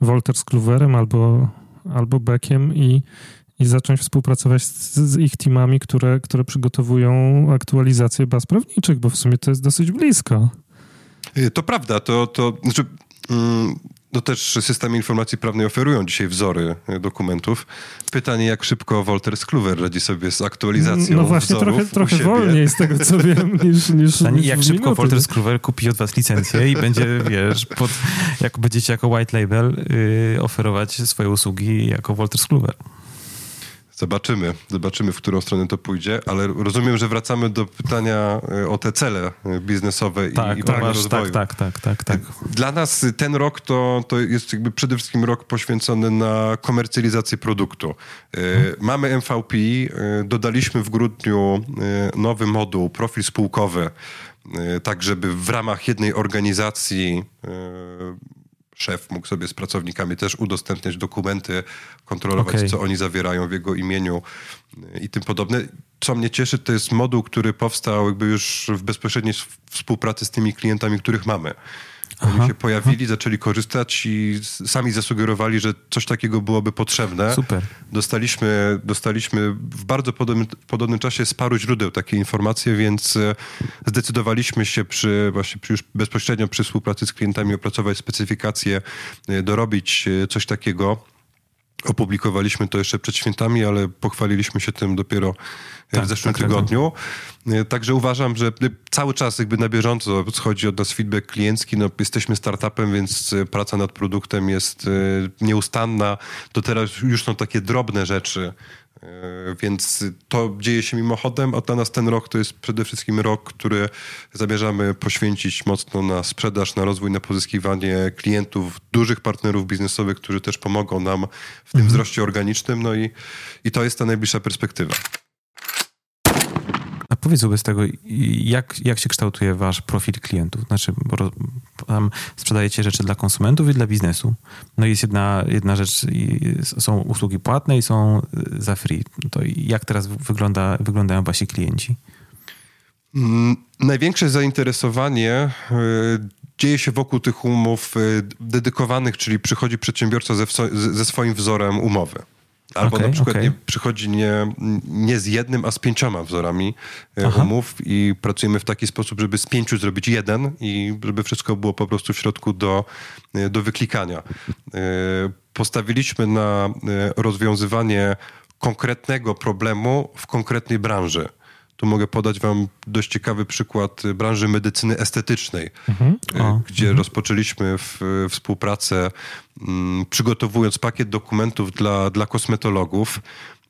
[0.00, 1.48] Wolters Kluwerem albo,
[1.94, 3.02] albo Beckiem i
[3.62, 7.12] i zacząć współpracować z, z, ich teamami, które, które przygotowują
[7.52, 10.50] aktualizację baz prawniczych, bo w sumie to jest dosyć blisko.
[11.36, 12.84] Y, to prawda, to, to znaczy,
[13.30, 13.74] mm,
[14.12, 17.66] no też systemy informacji prawnej oferują dzisiaj wzory y, dokumentów.
[18.10, 22.76] Pytanie, jak szybko Wolters Kluwer radzi sobie z aktualizacją No właśnie, trochę, trochę wolniej z
[22.76, 24.94] tego, co wiem, niż, niż, niż Jak szybko minuty.
[24.94, 27.90] Wolters Kluwer kupi od was licencję i będzie, wiesz, pod,
[28.40, 29.86] jak będziecie jako white label
[30.34, 32.74] yy, oferować swoje usługi jako Wolters Kluwer.
[34.02, 38.78] Zobaczymy, zobaczymy, w którą stronę to pójdzie, ale rozumiem, że wracamy do pytania e, o
[38.78, 41.30] te cele e, biznesowe tak, i, i tak, rozwoju.
[41.30, 45.44] Tak, tak, tak, tak, Dla nas ten rok to, to jest jakby przede wszystkim rok
[45.44, 47.94] poświęcony na komercjalizację produktu.
[48.34, 48.74] Hmm.
[48.80, 49.56] Mamy MVP,
[50.24, 51.64] dodaliśmy w grudniu
[52.16, 53.90] nowy moduł, profil spółkowy,
[54.82, 57.24] tak żeby w ramach jednej organizacji
[58.82, 61.62] szef mógł sobie z pracownikami też udostępniać dokumenty,
[62.04, 62.68] kontrolować, okay.
[62.68, 64.22] co oni zawierają w jego imieniu
[65.00, 65.60] i tym podobne.
[66.00, 69.34] Co mnie cieszy, to jest moduł, który powstał jakby już w bezpośredniej
[69.70, 71.54] współpracy z tymi klientami, których mamy.
[72.22, 72.46] Oni Aha.
[72.46, 77.34] się pojawili, zaczęli korzystać i sami zasugerowali, że coś takiego byłoby potrzebne.
[77.34, 77.62] Super.
[77.92, 83.34] Dostaliśmy, dostaliśmy w bardzo podobnym, podobnym czasie z paru źródeł takie informacje, więc e,
[83.86, 88.82] zdecydowaliśmy się przy, właśnie przy już bezpośrednio przy współpracy z klientami opracować specyfikację,
[89.28, 91.11] e, dorobić e, coś takiego.
[91.84, 95.34] Opublikowaliśmy to jeszcze przed świętami, ale pochwaliliśmy się tym dopiero
[95.90, 96.92] tak, w zeszłym tak, tak, tygodniu.
[97.46, 97.68] Tak.
[97.68, 98.52] Także uważam, że
[98.90, 101.76] cały czas jakby na bieżąco schodzi od nas feedback kliencki.
[101.76, 104.88] No, jesteśmy startupem, więc praca nad produktem jest
[105.40, 106.18] nieustanna.
[106.52, 108.81] To teraz już są takie drobne rzeczy, E,
[109.62, 113.52] więc to dzieje się mimochodem, a dla nas ten rok to jest przede wszystkim rok,
[113.52, 113.88] który
[114.32, 120.58] zamierzamy poświęcić mocno na sprzedaż, na rozwój, na pozyskiwanie klientów, dużych partnerów biznesowych, którzy też
[120.58, 121.26] pomogą nam
[121.64, 121.88] w tym mhm.
[121.88, 122.82] wzroście organicznym.
[122.82, 123.10] No i,
[123.64, 124.94] i to jest ta najbliższa perspektywa.
[127.08, 127.82] A powiedz wobec tego,
[128.44, 130.62] jak, jak się kształtuje wasz profil klientów?
[130.62, 131.30] Znaczy, bo
[131.86, 134.34] tam sprzedajecie rzeczy dla konsumentów i dla biznesu.
[134.78, 136.06] No i jest jedna, jedna rzecz,
[136.62, 138.22] są usługi płatne i są
[138.58, 139.04] za free.
[139.30, 141.96] To jak teraz wygląda, wyglądają wasi klienci?
[143.14, 145.74] Mm, największe zainteresowanie y,
[146.58, 150.46] dzieje się wokół tych umów y, dedykowanych, czyli przychodzi przedsiębiorca ze,
[150.92, 152.22] ze swoim wzorem umowy.
[152.74, 153.42] Albo okay, na przykład okay.
[153.42, 154.52] nie, przychodzi nie,
[154.84, 156.74] nie z jednym, a z pięcioma wzorami
[157.18, 157.42] e, Aha.
[157.42, 161.72] umów i pracujemy w taki sposób, żeby z pięciu zrobić jeden i żeby wszystko było
[161.72, 162.84] po prostu w środku do,
[163.34, 164.18] e, do wyklikania.
[164.18, 164.80] E,
[165.52, 166.70] postawiliśmy na
[167.16, 168.16] rozwiązywanie
[168.58, 171.28] konkretnego problemu w konkretnej branży.
[171.82, 176.18] Tu mogę podać Wam dość ciekawy przykład branży medycyny estetycznej, mhm.
[176.38, 176.98] o, gdzie mhm.
[176.98, 179.10] rozpoczęliśmy w, współpracę,
[179.60, 183.20] m, mm, przygotowując pakiet dokumentów dla, dla kosmetologów.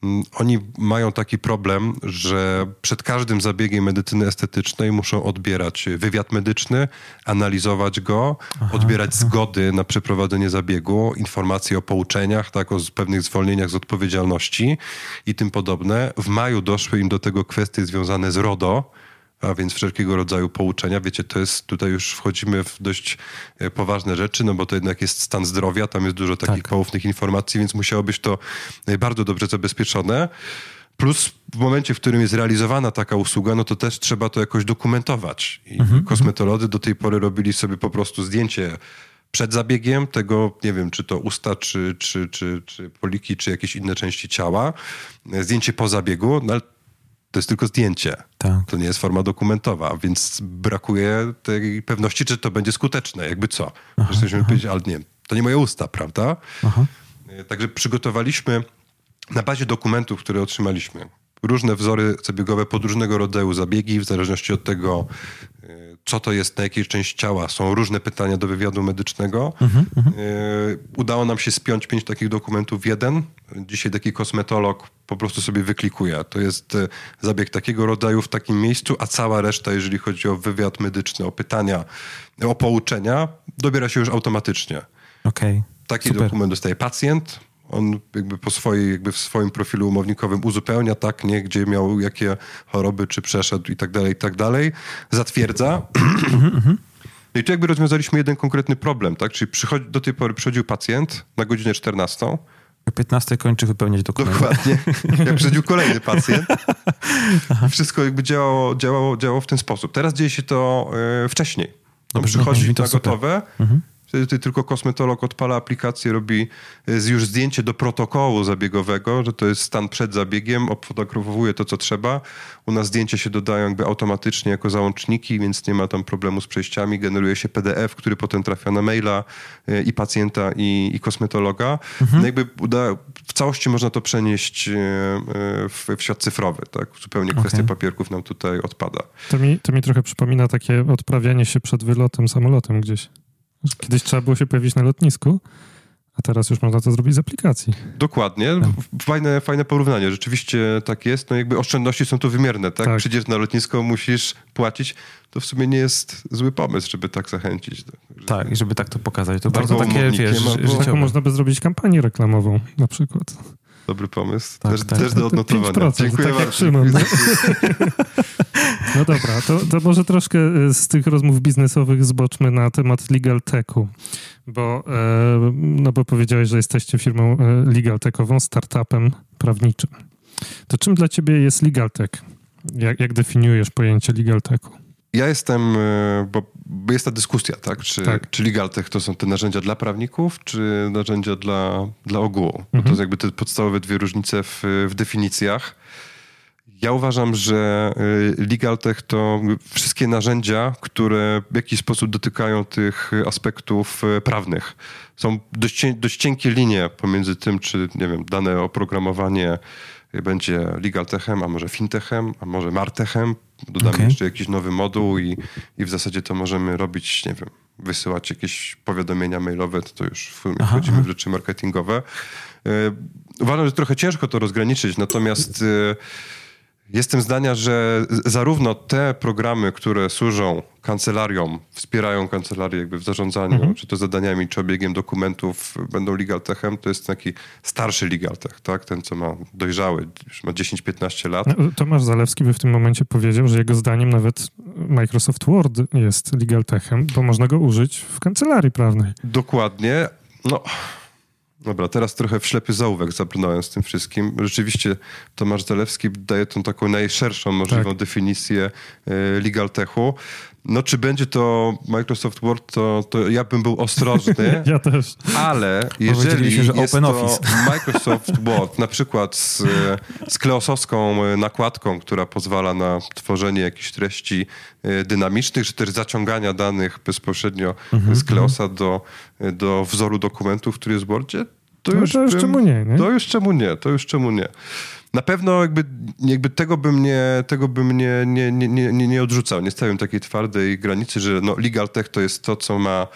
[0.03, 6.88] Mm, oni mają taki problem, że przed każdym zabiegiem medycyny estetycznej muszą odbierać wywiad medyczny,
[7.25, 9.27] analizować go, aha, odbierać aha.
[9.27, 14.79] zgody na przeprowadzenie zabiegu, informacje o pouczeniach, tak, o pewnych zwolnieniach z odpowiedzialności
[15.27, 16.12] i tym podobne.
[16.17, 18.91] W maju doszły im do tego kwestie związane z RODO,
[19.42, 21.00] a więc wszelkiego rodzaju pouczenia.
[21.00, 23.18] Wiecie, to jest, tutaj już wchodzimy w dość
[23.59, 26.68] e, poważne rzeczy, no bo to jednak jest stan zdrowia, tam jest dużo takich tak.
[26.68, 28.38] poufnych informacji, więc musiało być to
[28.87, 30.28] e, bardzo dobrze zabezpieczone.
[30.96, 34.64] Plus w momencie, w którym jest realizowana taka usługa, no to też trzeba to jakoś
[34.64, 35.61] dokumentować.
[35.66, 38.76] I mhm, kosmetolodzy do tej pory robili sobie po prostu zdjęcie
[39.31, 43.76] przed zabiegiem tego, nie wiem, czy to usta, czy, czy, czy, czy poliki, czy jakieś
[43.76, 44.72] inne części ciała.
[45.40, 46.62] Zdjęcie po zabiegu, no ale
[47.33, 48.16] to jest tylko zdjęcie.
[48.38, 48.53] Tak.
[48.66, 53.29] To nie jest forma dokumentowa, więc brakuje tej pewności, czy to będzie skuteczne.
[53.29, 53.73] Jakby co?
[54.23, 56.37] Możemy powiedzieć, ale nie, to nie moje usta, prawda?
[56.66, 56.85] Aha.
[57.49, 58.64] Także przygotowaliśmy
[59.31, 61.09] na bazie dokumentów, które otrzymaliśmy,
[61.42, 65.52] różne wzory zabiegowe pod różnego rodzaju zabiegi, w zależności od tego, e,
[66.05, 67.49] co to jest, na jakiej części ciała.
[67.49, 69.53] Są różne pytania do wywiadu medycznego.
[69.61, 70.17] Mhm, mhm.
[70.19, 70.21] E,
[70.97, 73.23] udało nam się spiąć pięć takich dokumentów w jeden.
[73.57, 76.25] Dzisiaj taki kosmetolog po prostu sobie wyklikuje.
[76.25, 76.88] To jest e,
[77.21, 81.33] zabieg takiego rodzaju w takim miejscu, a cała reszta, jeżeli chodzi o wywiad medyczny, o
[81.33, 81.85] pytania,
[82.43, 84.83] o pouczenia, dobiera się już automatycznie.
[85.25, 85.62] Okay.
[85.87, 86.23] Taki Super.
[86.23, 91.42] dokument dostaje pacjent, on jakby po swojej, jakby w swoim profilu umownikowym uzupełnia, tak, nie,
[91.42, 94.72] gdzie miał jakie choroby, czy przeszedł i tak dalej, i tak dalej,
[95.11, 95.83] zatwierdza.
[97.35, 100.64] No i tu jakby rozwiązaliśmy jeden konkretny problem, tak, czyli przychodzi, do tej pory przychodził
[100.64, 102.27] pacjent na godzinę 14,
[102.87, 104.38] o 15 kończy wypełniać dokumenty.
[104.40, 104.79] Dokładnie.
[105.27, 106.46] Jak przychodził kolejny pacjent.
[107.70, 109.92] Wszystko jakby działało, działało, działało w ten sposób.
[109.92, 110.90] Teraz dzieje się to
[111.25, 111.72] e, wcześniej.
[112.14, 113.81] On przychodzi na gotowe, mhm.
[114.12, 116.48] Wtedy tylko kosmetolog odpala aplikację, robi
[116.88, 121.77] e, już zdjęcie do protokołu zabiegowego, że to jest stan przed zabiegiem, obfotografowuje to, co
[121.77, 122.20] trzeba.
[122.66, 126.46] U nas zdjęcia się dodają jakby automatycznie jako załączniki, więc nie ma tam problemu z
[126.46, 126.98] przejściami.
[126.98, 129.25] Generuje się PDF, który potem trafia na maila
[129.68, 131.79] e, i pacjenta, i, i kosmetologa.
[132.01, 132.22] Mhm.
[132.22, 132.96] No jakby uda,
[133.27, 134.72] w całości można to przenieść e,
[135.68, 136.62] w, w świat cyfrowy.
[136.70, 136.88] Tak?
[137.03, 137.42] Zupełnie okay.
[137.42, 139.01] kwestia papierków nam tutaj odpada.
[139.31, 143.09] To mi, to mi trochę przypomina takie odprawianie się przed wylotem samolotem gdzieś.
[143.79, 145.40] Kiedyś trzeba było się pojawić na lotnisku,
[146.14, 147.75] a teraz już można to zrobić z aplikacji.
[147.98, 148.48] Dokładnie.
[148.61, 149.03] Tak.
[149.03, 150.11] Fajne, fajne porównanie.
[150.11, 151.31] Rzeczywiście tak jest.
[151.31, 152.87] No jakby oszczędności są tu wymierne, tak?
[152.87, 152.98] tak?
[152.98, 154.94] Przyjdziesz na lotnisko, musisz płacić.
[155.31, 157.85] To w sumie nie jest zły pomysł, żeby tak zachęcić.
[158.27, 159.42] Tak, i żeby tak to pokazać.
[159.42, 160.42] To bardzo takie, wiesz,
[160.79, 163.37] Taką można by zrobić kampanię reklamową na przykład.
[163.87, 164.59] Dobry pomysł.
[164.59, 164.99] Tak, też, tak.
[164.99, 165.73] też do odnotowania.
[165.73, 166.53] 5%, Dziękuję tak bardzo.
[166.53, 167.01] Szymon, no.
[168.97, 173.40] no dobra, to, to może troszkę e, z tych rozmów biznesowych zboczmy na temat Legal
[173.40, 173.88] Techu.
[174.47, 179.90] Bo, e, no bo powiedziałeś, że jesteście firmą e, Legal Techową, startupem prawniczym.
[180.66, 182.11] To czym dla ciebie jest Legal Tech?
[182.75, 184.77] Jak, jak definiujesz pojęcie Legal Techu?
[185.12, 185.77] Ja jestem,
[186.33, 186.42] bo
[186.90, 187.80] jest ta dyskusja, tak?
[187.82, 188.30] Czy, tak.
[188.30, 192.64] czy LegalTech to są te narzędzia dla prawników, czy narzędzia dla, dla ogółu?
[192.72, 192.85] Mhm.
[192.85, 195.76] To są jakby te podstawowe dwie różnice w, w definicjach.
[196.82, 197.92] Ja uważam, że
[198.38, 199.40] e, LegalTech to
[199.74, 204.76] wszystkie narzędzia, które w jakiś sposób dotykają tych aspektów e, prawnych.
[205.16, 209.58] Są dość, dość cienkie linie pomiędzy tym, czy, nie wiem, dane oprogramowanie
[210.12, 213.35] będzie LegalTechem, a może FinTechem, a może MarTechem.
[213.68, 214.07] Dodamy okay.
[214.07, 215.37] jeszcze jakiś nowy moduł i,
[215.79, 217.48] i w zasadzie to możemy robić, nie wiem,
[217.79, 221.03] wysyłać jakieś powiadomienia mailowe, to, to już wchodzimy aha.
[221.03, 222.03] w rzeczy marketingowe.
[222.64, 222.72] Yy,
[223.40, 225.96] uważam, że trochę ciężko to rozgraniczyć, natomiast yy,
[226.90, 233.75] Jestem zdania, że zarówno te programy, które służą kancelariom, wspierają kancelarię jakby w zarządzaniu, mhm.
[233.75, 238.61] czy to zadaniami, czy obiegiem dokumentów, będą legal techem, to jest taki starszy legal tech,
[238.61, 238.85] tak?
[238.85, 241.47] Ten, co ma dojrzały, już ma 10-15 lat.
[241.47, 246.40] No, Tomasz Zalewski by w tym momencie powiedział, że jego zdaniem nawet Microsoft Word jest
[246.40, 249.12] legal techem, bo można go użyć w kancelarii prawnej.
[249.25, 250.09] Dokładnie.
[250.45, 250.62] No,
[251.62, 254.37] Dobra, teraz trochę w ślepy zaułek zabrnąłem z tym wszystkim.
[254.42, 254.96] Rzeczywiście
[255.35, 257.96] Tomasz Zalewski daje tą taką najszerszą możliwą tak.
[257.96, 258.70] definicję
[259.07, 260.14] e, legal techu.
[260.64, 264.62] No, czy będzie to Microsoft Word, to, to ja bym był ostrożny.
[264.66, 265.14] ja też.
[265.37, 267.48] Ale jeżeli się, że jest Open to Office.
[267.70, 269.62] Microsoft Word, na przykład z,
[270.29, 274.46] z kleosowską nakładką, która pozwala na tworzenie jakichś treści
[274.83, 279.01] e, dynamicznych, czy też zaciągania danych bezpośrednio -hmm, z kleosa do,
[279.53, 281.44] do wzoru dokumentów, który jest w Wordzie,
[281.83, 282.98] to, no już, to już bym, czemu nie, nie?
[282.98, 284.48] To już czemu nie, to już czemu nie.
[285.14, 285.85] Na pewno jakby,
[286.18, 289.60] jakby tego bym, nie, tego bym nie, nie, nie, nie, nie odrzucał.
[289.60, 293.06] Nie stawiam takiej twardej granicy, że no, legal tech to jest to, co ma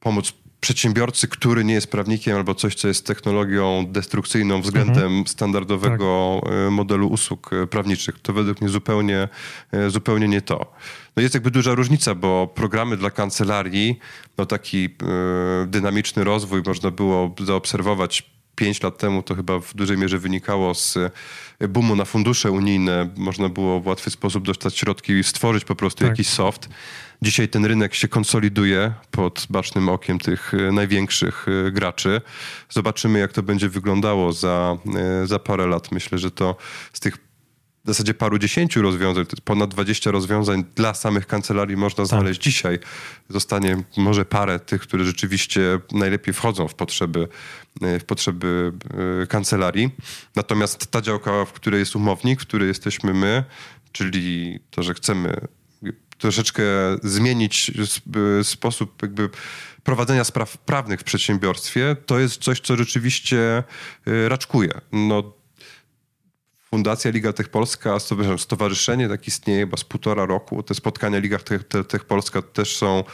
[0.00, 5.26] pomóc przedsiębiorcy, który nie jest prawnikiem albo coś, co jest technologią destrukcyjną względem mhm.
[5.26, 6.52] standardowego tak.
[6.52, 8.20] E, modelu usług e, prawniczych.
[8.22, 9.28] To według mnie zupełnie,
[9.72, 10.72] e, zupełnie nie to.
[11.16, 13.98] No jest jakby duża różnica, bo programy dla kancelarii,
[14.38, 14.88] no taki
[15.66, 20.98] dynamiczny rozwój można było zaobserwować pięć lat temu to chyba w dużej mierze wynikało z
[21.68, 23.08] boomu na fundusze unijne.
[23.16, 26.08] Można było w łatwy sposób dostać środki i stworzyć po prostu tak.
[26.08, 26.68] jakiś soft.
[27.22, 32.20] Dzisiaj ten rynek się konsoliduje pod bacznym okiem tych e, największych e, graczy.
[32.70, 34.76] Zobaczymy, jak to będzie wyglądało za,
[35.22, 35.92] e, za parę lat.
[35.92, 36.56] Myślę, że to
[36.92, 37.27] z tych
[37.88, 42.06] w zasadzie paru dziesięciu rozwiązań, ponad 20 rozwiązań dla samych kancelarii można tak.
[42.06, 42.78] znaleźć dzisiaj.
[43.28, 47.28] Zostanie może parę tych, które rzeczywiście najlepiej wchodzą w potrzeby,
[47.80, 48.72] w potrzeby
[49.28, 49.90] kancelarii.
[50.36, 53.44] Natomiast ta działka, w której jest umownik, w której jesteśmy my,
[53.92, 55.40] czyli to, że chcemy
[56.18, 56.62] troszeczkę
[57.02, 57.70] zmienić
[58.42, 59.30] sposób jakby
[59.84, 63.62] prowadzenia spraw prawnych w przedsiębiorstwie, to jest coś, co rzeczywiście
[64.28, 64.70] raczkuje.
[64.92, 65.37] No,
[66.70, 67.98] Fundacja Liga Tech Polska,
[68.38, 70.62] stowarzyszenie tak istnieje chyba z półtora roku.
[70.62, 73.04] Te spotkania Liga Tech, Tech Polska też są,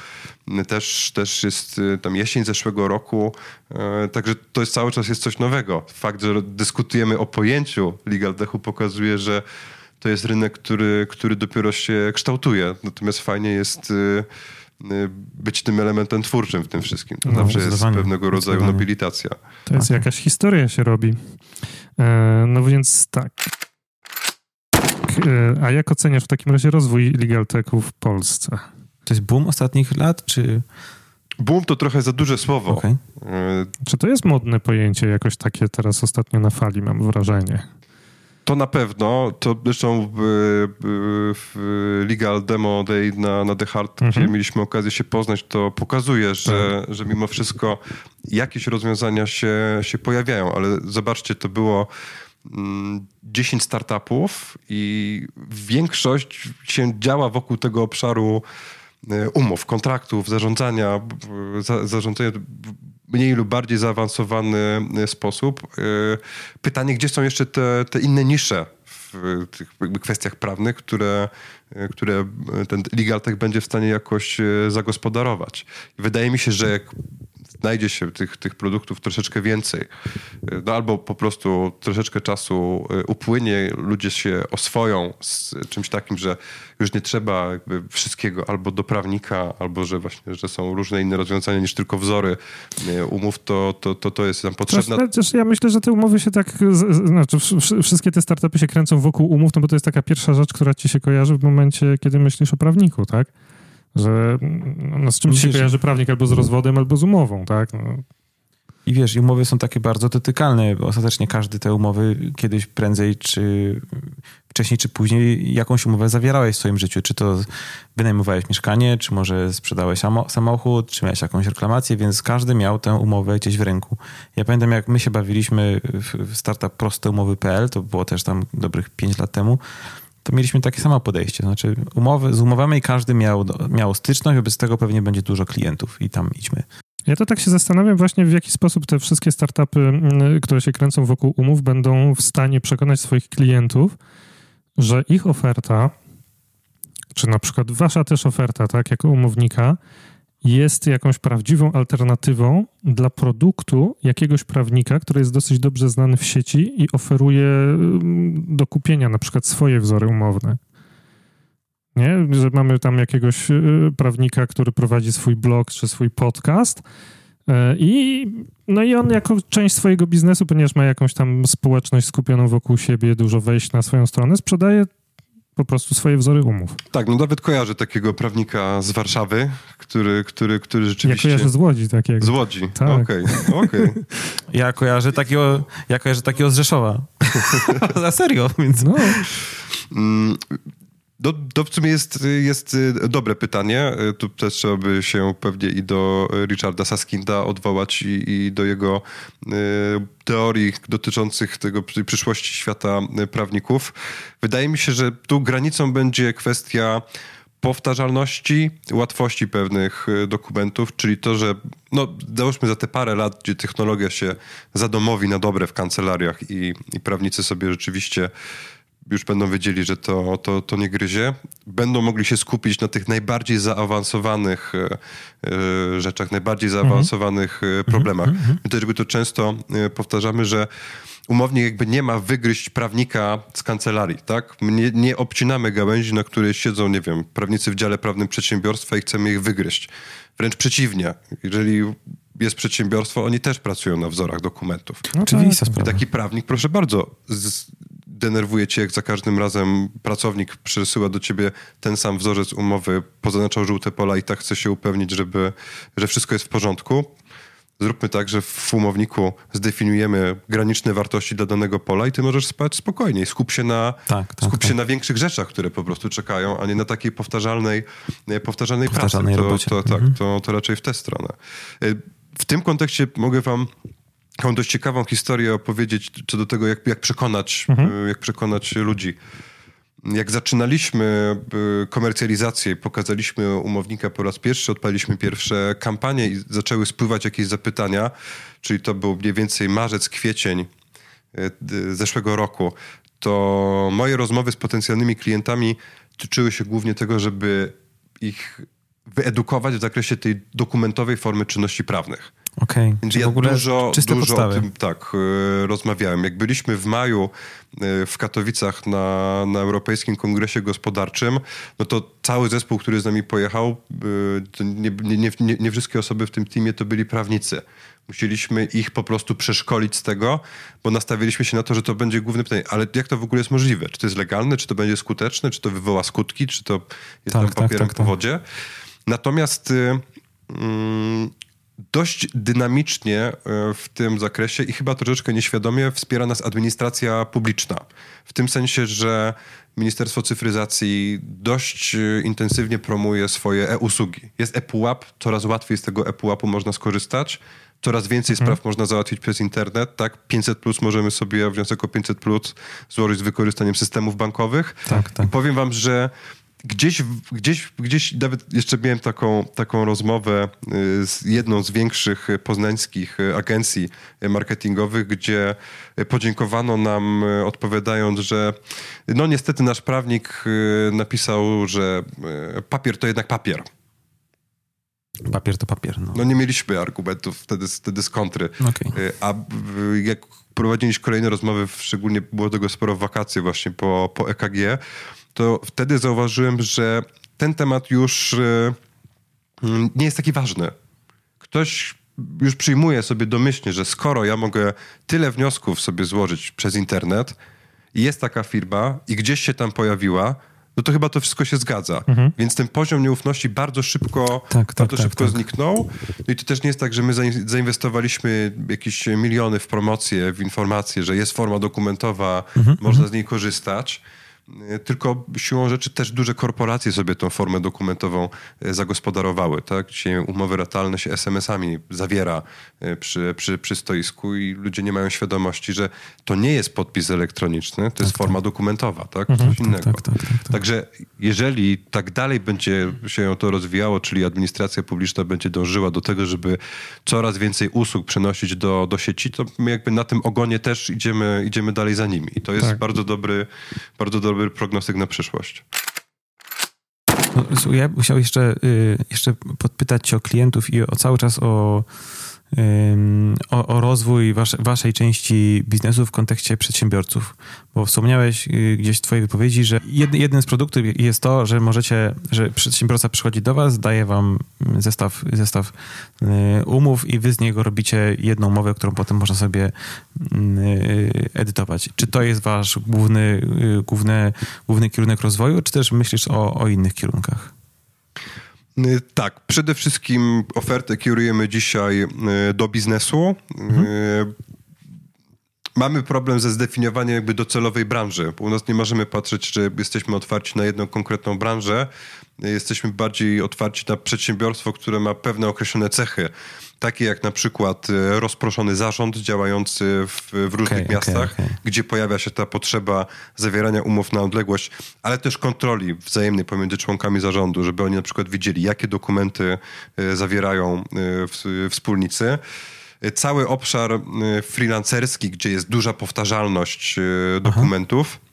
[0.68, 3.34] też, też jest y, tam jesień zeszłego roku.
[4.05, 5.86] Y, także to jest cały czas jest coś nowego.
[5.88, 9.42] Fakt, że dyskutujemy o pojęciu Legal Techu pokazuje, że
[10.00, 12.74] to jest rynek, który, który dopiero się kształtuje.
[12.84, 17.18] Natomiast fajnie jest y, y, być tym elementem twórczym w tym wszystkim.
[17.18, 19.30] To no, zawsze jest pewnego rodzaju nobilitacja.
[19.64, 21.14] To jest jakaś historia się robi.
[21.99, 23.32] E, no więc tak.
[25.26, 28.59] E, a jak oceniasz w takim razie rozwój legal techu w Polsce?
[29.05, 30.62] To jest boom ostatnich lat, czy...
[31.38, 32.70] Boom to trochę za duże słowo.
[32.70, 32.97] Okay.
[33.26, 37.62] E, czy to jest modne pojęcie jakoś takie teraz ostatnio na fali, mam wrażenie?
[38.45, 39.32] To na pewno.
[39.40, 40.18] To zresztą w,
[41.34, 44.11] w Legal Demo Day na, na The Hard, mhm.
[44.11, 46.95] gdzie mieliśmy okazję się poznać, to pokazuje, że, tak.
[46.95, 47.78] że mimo wszystko
[48.24, 51.86] jakieś rozwiązania się, się pojawiają, ale zobaczcie, to było
[53.22, 58.84] 10 mm, startupów i większość się działa wokół tego obszaru e,
[59.34, 61.00] umów, kontraktów, zarządzania,
[61.84, 62.32] zarządzania
[63.14, 65.62] mniej lub bardziej zaawansowany e, sposób.
[65.78, 65.82] E,
[66.62, 71.28] pytanie, gdzie są jeszcze te, te inne nisze w tych kwestiach prawnych, które,
[71.74, 72.24] e, które
[72.68, 74.38] ten legal tech będzie w stanie jakoś
[74.68, 75.66] zagospodarować.
[75.98, 76.82] wydaje mi się, że jak
[77.64, 79.84] znajdzie się tych, tych produktów troszeczkę więcej,
[80.66, 86.36] no albo po prostu troszeczkę czasu upłynie, ludzie się oswoją z czymś takim, że
[86.80, 87.50] już nie trzeba
[87.90, 92.36] wszystkiego albo do prawnika, albo że właśnie, że są różne inne rozwiązania niż tylko wzory
[93.10, 94.96] umów, to, to, to, to jest nam potrzebne.
[94.96, 96.50] Chociaż ja myślę, że te umowy się tak,
[97.04, 97.38] znaczy
[97.82, 100.74] wszystkie te startupy się kręcą wokół umów, no bo to jest taka pierwsza rzecz, która
[100.74, 103.26] ci się kojarzy w momencie, kiedy myślisz o prawniku, tak?
[103.97, 104.38] Że
[104.99, 107.72] no, z czym ci się kojarzy prawnik albo z rozwodem, albo z umową, tak?
[107.72, 107.97] No.
[108.86, 113.80] I wiesz, umowy są takie bardzo dotykalne, bo ostatecznie każdy te umowy kiedyś prędzej, czy
[114.49, 117.03] wcześniej, czy później jakąś umowę zawierałeś w swoim życiu.
[117.03, 117.40] Czy to
[117.97, 123.36] wynajmowałeś mieszkanie, czy może sprzedałeś samochód, czy miałeś jakąś reklamację, więc każdy miał tę umowę
[123.36, 123.97] gdzieś w ręku.
[124.36, 125.80] Ja pamiętam, jak my się bawiliśmy
[126.14, 129.59] w startup prosteumowy.pl, to było też tam dobrych 5 lat temu,
[130.24, 131.42] to mieliśmy takie samo podejście.
[131.42, 136.10] Znaczy umowy, z umowami każdy miał, miał styczność, wobec tego pewnie będzie dużo klientów i
[136.10, 136.62] tam idźmy.
[137.06, 140.72] Ja to tak się zastanawiam właśnie, w jaki sposób te wszystkie startupy, mm, które się
[140.72, 143.98] kręcą wokół umów, będą w stanie przekonać swoich klientów,
[144.78, 145.90] że ich oferta,
[147.14, 149.76] czy na przykład wasza też oferta, tak, jako umownika,
[150.45, 156.82] jest jakąś prawdziwą alternatywą dla produktu jakiegoś prawnika, który jest dosyć dobrze znany w sieci
[156.82, 157.49] i oferuje
[158.34, 160.57] do kupienia na przykład swoje wzory umowne.
[161.97, 162.26] Nie?
[162.30, 166.78] Że mamy tam jakiegoś y, prawnika, który prowadzi swój blog czy swój podcast.
[166.78, 168.26] Y, I,
[168.68, 173.16] no i on jako część swojego biznesu, ponieważ ma jakąś tam społeczność skupioną wokół siebie,
[173.16, 174.84] dużo wejść na swoją stronę, sprzedaje
[175.55, 176.74] po prostu swoje wzory umów.
[176.90, 181.28] Tak, no nawet kojarzę takiego prawnika z Warszawy, który, który, który rzeczywiście...
[181.28, 182.26] Ja kojarzę z Łodzi takiego.
[182.26, 182.88] Z Łodzi, tak.
[182.88, 184.05] okej, okay, okay.
[184.52, 187.02] Ja kojarzę takiego, ja kojarzę takiego z Rzeszowa.
[188.00, 188.82] Za serio, więc...
[188.82, 188.94] No.
[191.20, 193.92] Do, to w sumie jest, jest y, dobre pytanie.
[194.10, 198.64] Y, tu też trzeba by się pewnie i do Richarda Saskinda odwołać i, i do
[198.64, 199.02] jego
[199.46, 199.50] y,
[200.24, 203.00] teorii dotyczących tego przyszłości świata
[203.30, 203.92] prawników.
[204.42, 207.02] Wydaje mi się, że tu granicą będzie kwestia
[207.60, 211.54] powtarzalności, łatwości pewnych dokumentów, czyli to, że
[211.92, 214.34] no, załóżmy za te parę lat, gdzie technologia się
[214.74, 218.30] zadomowi na dobre w kancelariach i, i prawnicy sobie rzeczywiście
[219.11, 221.34] już będą wiedzieli, że to, to, to nie gryzie,
[221.66, 224.98] będą mogli się skupić na tych najbardziej zaawansowanych e,
[225.96, 226.88] e, rzeczach, najbardziej mhm.
[226.88, 228.28] zaawansowanych mm problemach.
[228.28, 228.57] Mm -hmm.
[228.64, 229.55] My też jakby to często
[229.94, 230.66] powtarzamy, że
[231.28, 234.57] umownie jakby nie ma wygryźć prawnika z kancelarii, tak?
[234.61, 238.96] My nie, nie obcinamy gałęzi, na której siedzą, nie wiem, prawnicy w dziale prawnym przedsiębiorstwa
[238.96, 239.88] i chcemy ich wygryźć.
[240.38, 241.14] Wręcz przeciwnie.
[241.42, 241.82] Jeżeli
[242.40, 245.00] jest przedsiębiorstwo, oni też pracują na wzorach dokumentów.
[245.14, 245.92] No Oczywista sprawa.
[245.92, 247.66] Taki prawnik, proszę bardzo, z,
[248.07, 253.64] denerwuje cię, jak za każdym razem pracownik przesyła do ciebie ten sam wzorzec umowy, pozaznaczał
[253.64, 255.52] żółte pola i tak chce się upewnić, żeby,
[255.96, 257.05] że wszystko jest w porządku.
[257.80, 262.74] Zróbmy tak, że w umowniku zdefiniujemy graniczne wartości dla danego pola i ty możesz spać
[262.74, 263.26] spokojniej.
[263.26, 264.68] Skup się na, tak, tak, skup tak.
[264.68, 267.82] się na większych rzeczach, które po prostu czekają, a nie na takiej powtarzalnej,
[268.44, 269.70] powtarzalnej, powtarzalnej pracy.
[269.70, 270.14] To, to, tak, mhm.
[270.14, 271.28] to, to raczej w tę stronę.
[271.82, 271.86] E,
[272.38, 273.66] w tym kontekście mogę wam
[274.37, 278.09] taką dość ciekawą historię opowiedzieć co do tego, jak, jak, przekonać, mhm.
[278.09, 279.14] jak przekonać ludzi.
[280.05, 281.37] Jak zaczynaliśmy
[281.82, 288.11] y, komercjalizację, pokazaliśmy umownika po raz pierwszy, odpaliśmy pierwsze kampanie i zaczęły spływać jakieś zapytania,
[288.61, 290.66] czyli to był mniej więcej marzec, kwiecień
[291.72, 292.72] y, zeszłego roku,
[293.18, 295.76] to moje rozmowy z potencjalnymi klientami
[296.16, 297.72] tyczyły się głównie tego, żeby
[298.20, 298.61] ich
[299.07, 302.32] wyedukować w zakresie tej dokumentowej formy czynności prawnych.
[302.61, 302.88] Okej.
[302.88, 302.98] Okay.
[303.02, 306.24] Więc ja dużo, dużo o tym tak e, rozmawiałem.
[306.24, 307.30] Jak byliśmy w maju
[307.80, 311.40] e, w Katowicach na, na Europejskim Kongresie Gospodarczym,
[311.78, 313.76] no to cały zespół, który z nami pojechał,
[314.61, 317.62] e, nie, nie, nie, nie wszystkie osoby w tym teamie to byli prawnicy.
[318.09, 320.40] Musieliśmy ich po prostu przeszkolić z tego,
[320.84, 323.40] bo nastawiliśmy się na to, że to będzie główne pytanie, ale jak to w ogóle
[323.40, 323.88] jest możliwe?
[323.88, 326.84] Czy to jest legalne, czy to będzie skuteczne, czy to wywoła skutki, czy to jest
[327.24, 328.40] tak, tam tak, papierem tak, tak, po wodzie?
[329.07, 329.72] Natomiast
[330.50, 331.30] mm,
[331.92, 333.32] dość dynamicznie e,
[333.74, 337.76] w tym zakresie i chyba troszeczkę nieświadomie wspiera nas administracja publiczna.
[338.24, 339.34] W tym sensie, że
[339.76, 344.20] Ministerstwo Cyfryzacji dość e, intensywnie promuje swoje e-usługi.
[344.38, 347.40] Jest ePUAP, coraz łatwiej z tego ePUAPu można skorzystać.
[347.82, 348.46] Coraz więcej mhm.
[348.46, 350.26] spraw można załatwić przez internet, tak?
[350.26, 352.54] 500 plus możemy sobie wniosek o 500 plus
[352.88, 354.74] złożyć z wykorzystaniem systemów bankowych.
[354.88, 355.26] Tak, tak.
[355.26, 356.10] I powiem wam, że
[356.64, 357.02] gdzieś,
[357.32, 360.48] gdzieś, gdzieś nawet jeszcze miałem taką, taką rozmowę
[361.02, 363.88] y, z jedną z większych poznańskich y, agencji
[364.28, 365.54] marketingowych, gdzie
[366.08, 368.52] podziękowano nam y, odpowiadając, że
[369.08, 370.44] no niestety nasz prawnik
[370.92, 372.02] napisał, że
[372.68, 373.62] papier to jednak papier.
[375.32, 376.00] Papier to papier.
[376.00, 378.48] No, no nie mieliśmy argumentów wtedy, wtedy z kontry.
[378.60, 379.12] Okay.
[379.20, 379.34] A
[380.02, 380.18] jak
[380.54, 384.78] prowadziliśmy kolejne rozmowy, szczególnie było tego sporo w wakacje właśnie po, po EKG,
[385.35, 387.03] to wtedy zauważyłem, że
[387.37, 388.74] ten temat już e,
[389.62, 390.70] mm, nie jest taki ważny.
[391.39, 391.95] Ktoś
[392.41, 394.72] już przyjmuje sobie domyślnie, że skoro ja mogę
[395.07, 397.35] tyle wniosków sobie złożyć przez internet
[397.95, 400.35] i jest taka firma i gdzieś się tam pojawiła,
[400.76, 402.05] no to chyba to wszystko się zgadza.
[402.07, 402.32] Mhm.
[402.39, 405.35] Więc ten poziom nieufności bardzo szybko, tak, tak, bardzo tak, szybko tak.
[405.35, 405.91] zniknął.
[406.28, 407.14] No i to też nie jest tak, że my
[407.47, 413.09] zainwestowaliśmy jakieś miliony w promocję, w informację, że jest forma dokumentowa, mhm, można mhm.
[413.09, 414.03] z niej korzystać.
[414.68, 418.28] E, tylko siłą rzeczy też duże korporacje sobie tą formę dokumentową
[418.61, 419.62] e, zagospodarowały.
[419.62, 419.90] Tak?
[419.90, 422.42] Dzisiaj umowy ratalne się SMS-ami zawiera
[422.80, 425.88] e, przy, przy, przy stoisku i ludzie nie mają świadomości, że
[426.24, 428.45] to nie jest podpis elektroniczny, to tak, jest forma tak.
[428.45, 429.30] dokumentowa, tak?
[429.30, 429.92] Mhm, Coś tak, innego.
[429.92, 430.86] Tak, tak, Także
[431.20, 436.59] jeżeli tak dalej będzie się to rozwijało, czyli administracja publiczna będzie dążyła do tego, żeby
[437.05, 441.45] coraz więcej usług przenosić do, do sieci, to my jakby na tym ogonie też idziemy,
[441.47, 442.28] idziemy dalej za nimi.
[442.36, 443.47] I to jest bardzo dobry,
[443.99, 445.64] bardzo dobry dobry prognostyk na przyszłość.
[447.37, 451.85] No, ja musiał jeszcze, y, jeszcze podpytać cię o klientów i o cały czas o
[453.51, 457.36] o, o rozwój wasze, waszej części biznesu w kontekście przedsiębiorców.
[457.74, 461.61] Bo wspomniałeś y, gdzieś w twojej wypowiedzi, że jed, jednym z produktów jest to, że
[461.61, 464.38] możecie, że przedsiębiorca przychodzi do was, daje wam
[464.78, 465.72] zestaw, zestaw
[466.22, 469.72] y, umów i wy z niego robicie jedną umowę, którą potem można sobie
[470.32, 471.88] mm, y, edytować.
[471.97, 473.40] Czy to jest wasz główny,
[473.86, 474.32] główny,
[474.66, 477.63] główny kierunek rozwoju, czy też myślisz o, o innych kierunkach?
[478.78, 483.34] Y, tak, przede wszystkim ofertę kierujemy dzisiaj y, do biznesu.
[483.58, 483.86] Mhm.
[483.86, 484.34] Y,
[485.76, 488.32] mamy problem ze zdefiniowaniem jakby docelowej branży.
[488.40, 491.86] U nas nie możemy patrzeć, że jesteśmy otwarci na jedną konkretną branżę.
[492.39, 496.28] Jesteśmy bardziej otwarci na przedsiębiorstwo, które ma pewne określone cechy
[496.85, 501.59] takie jak na przykład e, rozproszony zarząd działający w, w różnych okay, miastach, okay, okay.
[501.64, 503.07] gdzie pojawia się ta potrzeba
[503.37, 504.70] zawierania umów na odległość,
[505.03, 509.59] ale też kontroli wzajemnej pomiędzy członkami zarządu, żeby oni na przykład widzieli, jakie dokumenty
[509.97, 510.85] e, zawierają
[511.64, 512.39] e, wspólnicy
[513.14, 514.01] cały obszar
[514.43, 516.97] freelancerski, gdzie jest duża powtarzalność
[517.41, 518.18] dokumentów.
[518.20, 518.24] Aha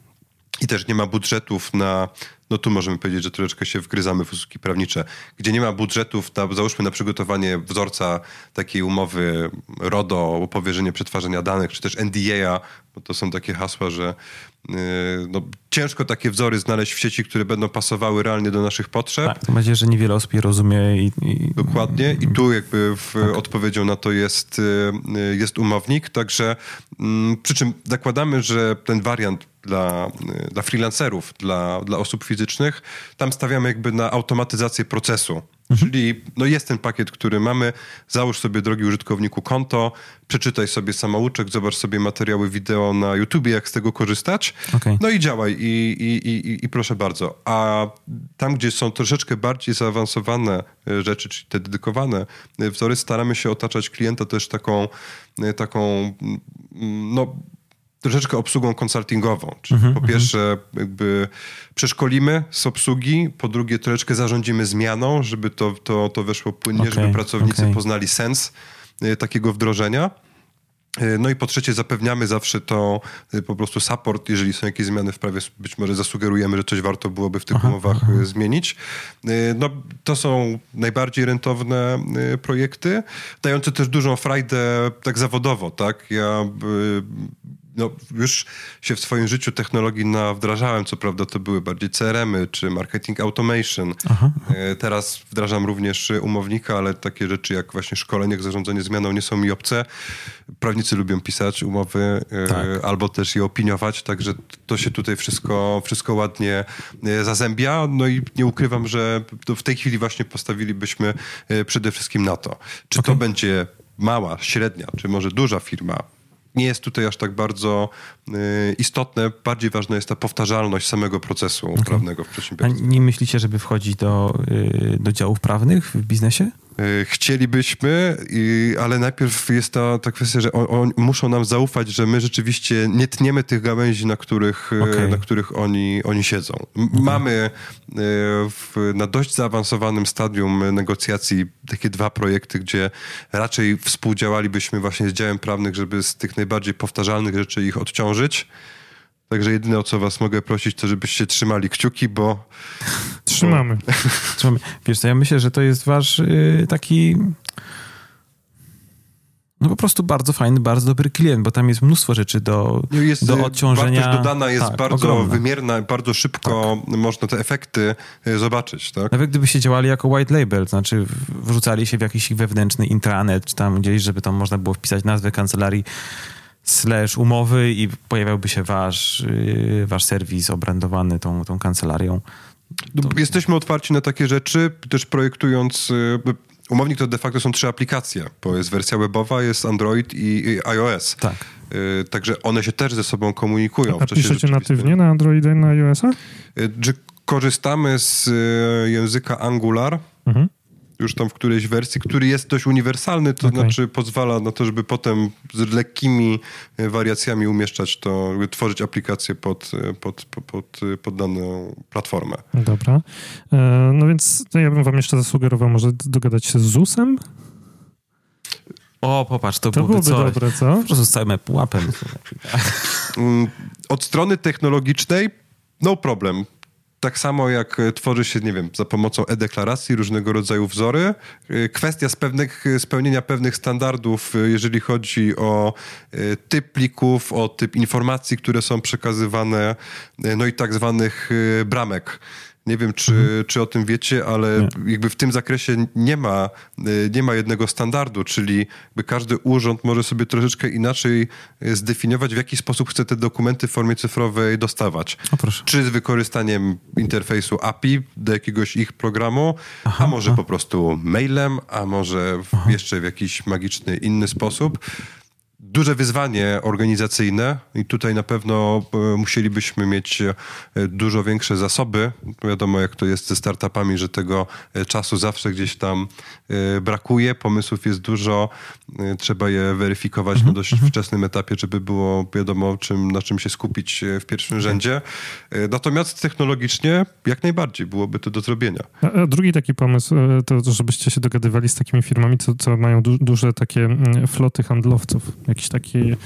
[0.62, 2.10] i też nie ma budżetów na,
[2.52, 5.06] no tu możemy powiedzieć, że troszeczkę się wgryzamy w usługi prawnicze,
[5.38, 8.20] gdzie nie ma budżetów, na, załóżmy na przygotowanie wzorca
[8.54, 12.60] takiej umowy RODO powierzenie przetwarzania danych, czy też NDA,
[12.96, 14.16] bo to są takie hasła, że
[15.30, 15.42] no,
[15.72, 19.26] ciężko takie wzory znaleźć w sieci, które będą pasowały realnie do naszych potrzeb.
[19.26, 20.98] Tak, to będzie, że niewiele osób je rozumie.
[20.98, 21.54] I, i...
[21.56, 23.38] Dokładnie i tu jakby w, tak.
[23.38, 24.62] odpowiedzią na to jest,
[25.06, 26.56] yy, jest umownik, także
[27.00, 30.12] mm, przy czym zakładamy, że ten wariant dla,
[30.52, 32.82] dla freelancerów, dla, dla osób fizycznych,
[33.18, 35.42] tam stawiamy jakby na automatyzację procesu.
[35.72, 35.92] Mhm.
[35.92, 37.74] Czyli no jest ten pakiet, który mamy.
[38.08, 39.92] Załóż sobie, drogi użytkowniku, konto,
[40.28, 44.54] przeczytaj sobie samouczek, zobacz sobie materiały wideo na YouTubie, jak z tego korzystać.
[44.74, 44.98] Okay.
[45.02, 47.42] No i działaj i, i, i, i proszę bardzo.
[47.46, 47.88] A
[48.38, 52.26] tam, gdzie są troszeczkę bardziej zaawansowane e, rzeczy, czyli te dedykowane
[52.60, 54.88] e, wzory, staramy się otaczać klienta też taką,
[55.42, 57.36] e, taką mm, no
[58.02, 59.56] troszeczkę obsługą konsultingową.
[59.62, 61.28] Czyli mm -hmm, po pierwsze jakby
[61.76, 66.94] przeszkolimy z obsługi, po drugie troszeczkę zarządzimy zmianą, żeby to, to, to weszło płynnie, okay,
[66.94, 67.74] żeby pracownicy okay.
[67.74, 68.54] poznali sens
[69.04, 70.12] y, takiego wdrożenia.
[71.02, 73.02] Y, no i po trzecie zapewniamy zawsze to
[73.34, 76.82] y, po prostu support, jeżeli są jakieś zmiany w prawie, być może zasugerujemy, że coś
[76.82, 78.14] warto byłoby w tych aha, umowach aha.
[78.24, 78.76] zmienić.
[79.56, 79.70] No
[80.04, 82.06] to są najbardziej rentowne
[82.42, 83.04] projekty,
[83.42, 86.06] dające też dużą frajdę tak zawodowo, tak?
[86.10, 86.46] Ja
[87.76, 88.46] no, już
[88.82, 90.06] się w swoim życiu technologii
[90.36, 93.94] wdrażałem, co prawda to były bardziej CRM-y czy marketing automation.
[94.10, 94.54] Aha, aha.
[94.56, 99.22] E, teraz wdrażam również umownika, ale takie rzeczy jak właśnie szkolenie, jak zarządzanie zmianą nie
[99.22, 99.86] są mi obce.
[100.60, 102.66] Prawnicy lubią pisać umowy e, tak.
[102.84, 104.34] albo też je opiniować, także
[104.66, 106.66] to się tutaj wszystko, wszystko ładnie
[107.04, 107.88] e, zazębia.
[107.90, 109.24] No i nie ukrywam, że
[109.58, 111.14] w tej chwili właśnie postawilibyśmy
[111.66, 112.60] przede wszystkim na to.
[112.90, 113.16] Czy okay.
[113.16, 113.68] to będzie
[113.98, 116.04] mała, średnia, czy może duża firma,
[116.56, 117.90] nie jest tutaj aż tak bardzo
[118.30, 119.32] y, istotne.
[119.44, 121.84] Bardziej ważna jest ta powtarzalność samego procesu okay.
[121.84, 122.84] prawnego w przedsiębiorstwie.
[122.84, 126.52] A nie myślicie, żeby wchodzić do, y, do działów prawnych w biznesie?
[126.82, 128.18] Y, chcielibyśmy,
[128.80, 132.88] ale najpierw jest ta, ta kwestia, że on, on, muszą nam zaufać, że my rzeczywiście
[132.90, 135.08] nie tniemy tych gałęzi, na których, y, okay.
[135.08, 136.54] na których oni, oni siedzą.
[136.54, 137.02] Okay.
[137.02, 137.94] Mamy y,
[138.50, 142.90] w, na dość zaawansowanym stadium negocjacji takie dwa projekty, gdzie
[143.34, 148.48] raczej współdziałalibyśmy właśnie z działem prawnych, żeby z tych najbardziej powtarzalnych rzeczy ich odciążyć.
[149.30, 152.50] Także jedyne, o co was mogę prosić, to żebyście trzymali kciuki, bo...
[153.42, 153.76] Trzymamy.
[153.76, 153.92] Bo...
[154.38, 154.60] Trzymamy.
[154.86, 157.18] Wiesz co, ja myślę, że to jest wasz yy, taki...
[159.62, 163.02] No po prostu bardzo fajny, bardzo dobry klient, bo tam jest mnóstwo rzeczy do, no
[163.02, 164.02] jest, do y, odciążenia.
[164.02, 165.34] Wartość dodana jest tak, bardzo ogromna.
[165.34, 166.98] wymierna, bardzo szybko tak.
[166.98, 167.96] można te efekty
[168.28, 168.92] y, zobaczyć.
[168.92, 169.12] Tak?
[169.12, 173.56] Nawet gdybyście działali jako white label, to znaczy wrzucali się w jakiś wewnętrzny intranet, czy
[173.56, 175.84] tam gdzieś, żeby tam można było wpisać nazwę kancelarii
[176.64, 182.22] slash umowy i pojawiałby się wasz, yy, wasz serwis obrandowany tą, tą kancelarią.
[183.02, 183.20] To...
[183.20, 185.90] Jesteśmy otwarci na takie rzeczy, też projektując...
[186.26, 186.34] Yy,
[186.70, 191.16] umownik to de facto są trzy aplikacje, bo jest wersja webowa, jest Android i, iOS.
[191.20, 191.36] Tak.
[191.72, 194.00] Yy, także one się też ze sobą komunikują.
[194.00, 196.10] A piszecie natywnie na Androida i na iOS-a?
[196.56, 196.72] Yy,
[197.26, 200.00] korzystamy z yy, języka Angular.
[200.26, 200.50] Mhm
[201.02, 203.60] już tam w którejś wersji, który jest dość uniwersalny, to okay.
[203.60, 206.40] znaczy pozwala na to, żeby potem z lekkimi
[206.78, 212.36] e, wariacjami umieszczać to, tworzyć aplikację pod, e, pod, pod, pod, pod daną platformę.
[212.54, 213.02] Dobra.
[213.54, 213.58] E,
[213.94, 217.18] no więc ja bym wam jeszcze zasugerował może dogadać się z ZUS-em?
[219.02, 220.78] O, popatrz, to, to byłoby, byłoby dobre, co?
[220.78, 221.82] Po prostu z całym pułapem.
[223.18, 223.48] Mm,
[223.90, 225.30] od strony technologicznej
[225.82, 226.46] no problem
[227.02, 231.14] tak samo jak e, tworzy się, nie wiem, za pomocą e-deklaracji różnego rodzaju wzory.
[231.50, 235.74] E, kwestia z pewnych, spełnienia pewnych standardów, e, jeżeli chodzi o
[236.50, 239.76] typ plików, o typ informacji, które są przekazywane,
[240.38, 241.30] no i tak zwanych
[241.66, 242.20] bramek
[242.66, 243.46] nie wiem, czy, mhm.
[243.46, 244.92] czy o tym wiecie, ale nie.
[244.92, 246.50] jakby w tym zakresie nie ma,
[246.88, 251.28] y, nie ma jednego standardu, czyli jakby każdy urząd może sobie troszeczkę inaczej
[251.64, 255.18] y, zdefiniować, w jaki sposób chce te dokumenty w formie cyfrowej dostawać.
[255.66, 260.38] Czy z wykorzystaniem interfejsu API do jakiegoś ich programu, aha, a może aha.
[260.38, 264.80] po prostu mailem, a może w, jeszcze w jakiś magiczny inny sposób
[265.72, 270.36] duże wyzwanie organizacyjne i tutaj na pewno e, musielibyśmy mieć e,
[270.88, 272.12] dużo większe zasoby.
[272.44, 276.08] Wiadomo, jak to jest ze startupami, że tego e, czasu zawsze gdzieś tam
[276.82, 278.50] brakuje, pomysłów jest dużo,
[279.20, 280.92] trzeba je weryfikować na mhm, dość mhm.
[280.92, 284.64] wczesnym etapie, żeby było wiadomo, czym, na czym się skupić w pierwszym tak.
[284.64, 285.02] rzędzie.
[285.70, 288.84] Natomiast technologicznie jak najbardziej byłoby to do zrobienia.
[289.02, 290.16] A drugi taki pomysł,
[290.46, 294.64] to żebyście się dogadywali z takimi firmami, co, co mają du duże takie mm, floty
[294.64, 295.32] handlowców,
[295.62, 296.18] jakieś takie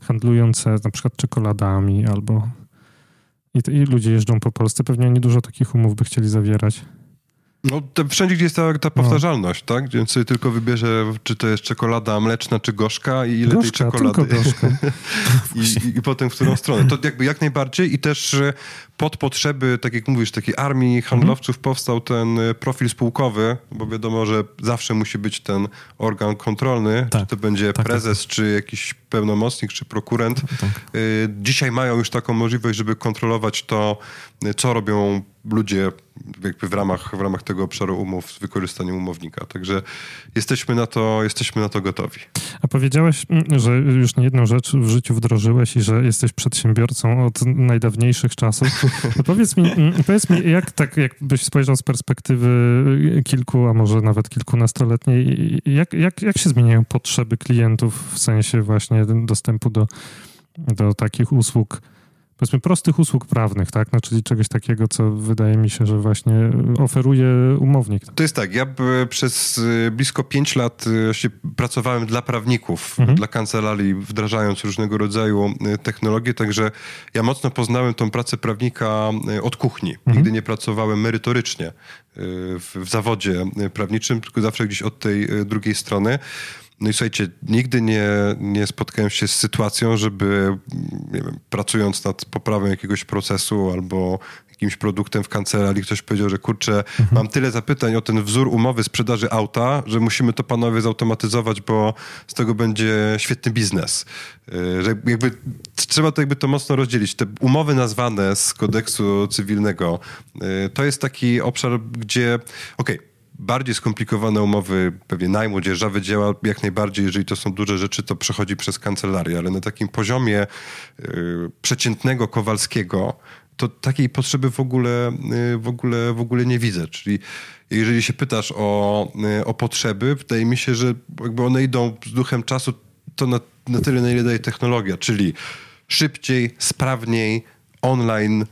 [0.00, 2.48] handlujące na przykład czekoladami albo
[3.54, 6.84] I, I ludzie jeżdżą po Polsce, pewnie oni dużo takich umów by chcieli zawierać.
[7.64, 9.74] No, to wszędzie, gdzie jest ta, ta powtarzalność, no.
[9.74, 9.88] tak?
[9.88, 13.92] Więc sobie tylko wybierze, czy to jest czekolada mleczna, czy gorzka i ile gorzka, tej
[13.92, 14.24] czekolady.
[14.24, 14.68] Tylko gorzka.
[15.94, 16.84] I, I, potem w którą stronę.
[16.84, 18.36] To jakby jak najbardziej i też
[18.96, 21.62] pod potrzeby, tak jak mówisz, takiej armii handlowców mhm.
[21.62, 27.20] powstał ten e, profil spółkowy, bo wiadomo, że zawsze musi być ten organ kontrolny, tak.
[27.20, 30.40] czy to będzie tak, tak prezes, tak, czy jakiś pełnomocnik, czy prokurent.
[30.60, 30.70] Tak.
[30.70, 30.98] E,
[31.28, 33.98] dzisiaj mają już taką możliwość, żeby kontrolować to,
[34.44, 35.92] e, co robią ludzie
[36.44, 39.46] jakby w ramach, w ramach tego obszaru umów z wykorzystaniem umownika.
[39.46, 39.82] Także
[40.34, 42.20] jesteśmy na to, jesteśmy na to gotowi.
[42.62, 47.26] A powiedziałeś, mm, że już nie jedną rzecz w życiu wdrożyłeś i że jesteś przedsiębiorcą
[47.26, 48.68] od najdawniejszych czasów.
[49.16, 52.48] No powiedz, mi, mm, powiedz mi, jak tak, jakbyś spojrzał z perspektywy
[53.24, 59.03] kilku, a może nawet kilkunastoletniej, jak, jak, jak się zmieniają potrzeby klientów w sensie właśnie
[59.06, 59.86] dostępu do,
[60.58, 61.80] do takich usług?
[62.36, 63.92] powiedzmy prostych usług prawnych, tak?
[63.92, 66.34] No, czyli czegoś takiego, co wydaje mi się, że właśnie
[66.78, 67.26] oferuje
[67.60, 68.02] umownik.
[68.14, 68.66] To jest tak, ja
[69.08, 70.84] przez y, blisko pięć lat
[71.24, 73.16] y, pracowałem dla prawników, mhm.
[73.16, 76.70] dla kancelarii, wdrażając różnego rodzaju y, technologie, także
[77.14, 79.10] ja mocno poznałem tą pracę prawnika
[79.42, 79.90] od kuchni.
[79.90, 80.16] Mhm.
[80.16, 81.72] Nigdy nie pracowałem merytorycznie
[82.16, 83.44] w, w zawodzie
[83.74, 86.18] prawniczym, tylko zawsze gdzieś od tej drugiej strony.
[86.80, 88.08] No i słuchajcie, nigdy nie,
[88.40, 90.58] nie spotkałem się z sytuacją, żeby
[91.12, 94.18] wiem, pracując nad poprawą jakiegoś procesu albo
[94.50, 97.08] jakimś produktem w kancelarii, ktoś powiedział, że kurczę, mhm.
[97.12, 101.94] mam tyle zapytań o ten wzór umowy sprzedaży auta, że musimy to panowie zautomatyzować, bo
[102.26, 104.04] z tego będzie świetny biznes.
[104.48, 105.30] Y, że jakby
[105.76, 107.14] trzeba to jakby to mocno rozdzielić.
[107.14, 110.00] Te umowy nazwane z kodeksu cywilnego,
[110.66, 112.38] y, to jest taki obszar, gdzie
[112.76, 113.13] okej, okay,
[113.44, 118.16] bardziej skomplikowane umowy, pewnie najmu, dzierżawy dzieła, jak najbardziej, jeżeli to są duże rzeczy, to
[118.16, 120.46] przechodzi przez kancelarię, ale na takim poziomie
[121.00, 123.16] y, przeciętnego Kowalskiego,
[123.56, 125.12] to takiej potrzeby w ogóle,
[125.54, 126.88] y, w ogóle, w ogóle nie widzę.
[126.88, 127.18] Czyli
[127.70, 132.12] jeżeli się pytasz o, y, o potrzeby, wydaje mi się, że jakby one idą z
[132.12, 132.72] duchem czasu
[133.16, 135.32] to na, na tyle, na ile daje technologia, czyli
[135.88, 137.44] szybciej, sprawniej,
[137.82, 138.46] online,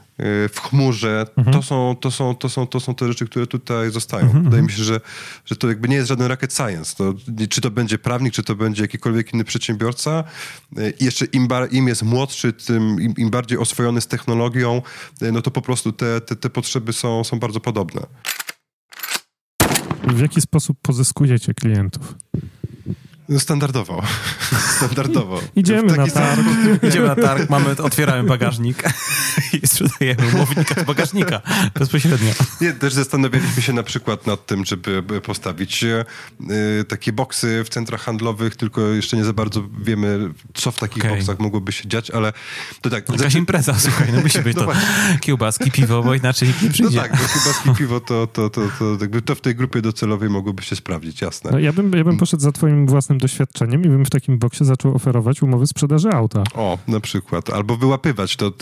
[0.53, 1.57] w chmurze, mhm.
[1.57, 4.23] to, są, to, są, to, są, to są te rzeczy, które tutaj zostają.
[4.23, 4.45] Mhm.
[4.45, 4.67] Wydaje mhm.
[4.67, 5.01] mi się, że,
[5.45, 6.97] że to jakby nie jest żaden rocket science.
[6.97, 7.15] To,
[7.49, 10.25] czy to będzie prawnik, czy to będzie jakikolwiek inny przedsiębiorca.
[10.79, 14.83] Y, I jeszcze im, bar, im jest młodszy, tym im, im, bardziej oswojony z technologią,
[15.23, 18.03] y, no to po prostu te, te, te potrzeby są, są bardzo podobne.
[20.09, 22.15] W jaki sposób pozyskujecie klientów?
[23.39, 24.03] Standardowo.
[24.77, 25.41] Standardowo.
[25.57, 26.41] Idziemy na targ.
[26.83, 28.83] Idziemy na targ, mamy, otwieramy bagażnik
[29.63, 31.41] i sprzedajemy umownika z bagażnika
[31.75, 32.33] bezpośrednio.
[32.61, 36.05] Nie, też zastanawialiśmy się na przykład nad tym, żeby postawić y,
[36.89, 41.17] takie boksy w centrach handlowych, tylko jeszcze nie za bardzo wiemy, co w takich okay.
[41.17, 42.33] boksach mogłoby się dziać, ale
[42.81, 43.09] to tak.
[43.09, 43.39] Jakaś znaczy...
[43.39, 44.73] impreza, słuchaj, no musi być no to
[45.21, 46.97] kiełbaski, piwo, bo inaczej nikt nie przyjdzie.
[46.97, 50.31] No tak, bo kiełbaski, piwo to, to, to, to, jakby to w tej grupie docelowej
[50.31, 51.51] mogłoby się sprawdzić, jasne.
[51.51, 54.65] No, ja, bym, ja bym poszedł za twoim własnym doświadczeniem i bym w takim boksie
[54.65, 56.43] zaczął oferować umowy sprzedaży auta.
[56.55, 57.51] O, na przykład.
[57.51, 58.53] Albo wyłapywać to,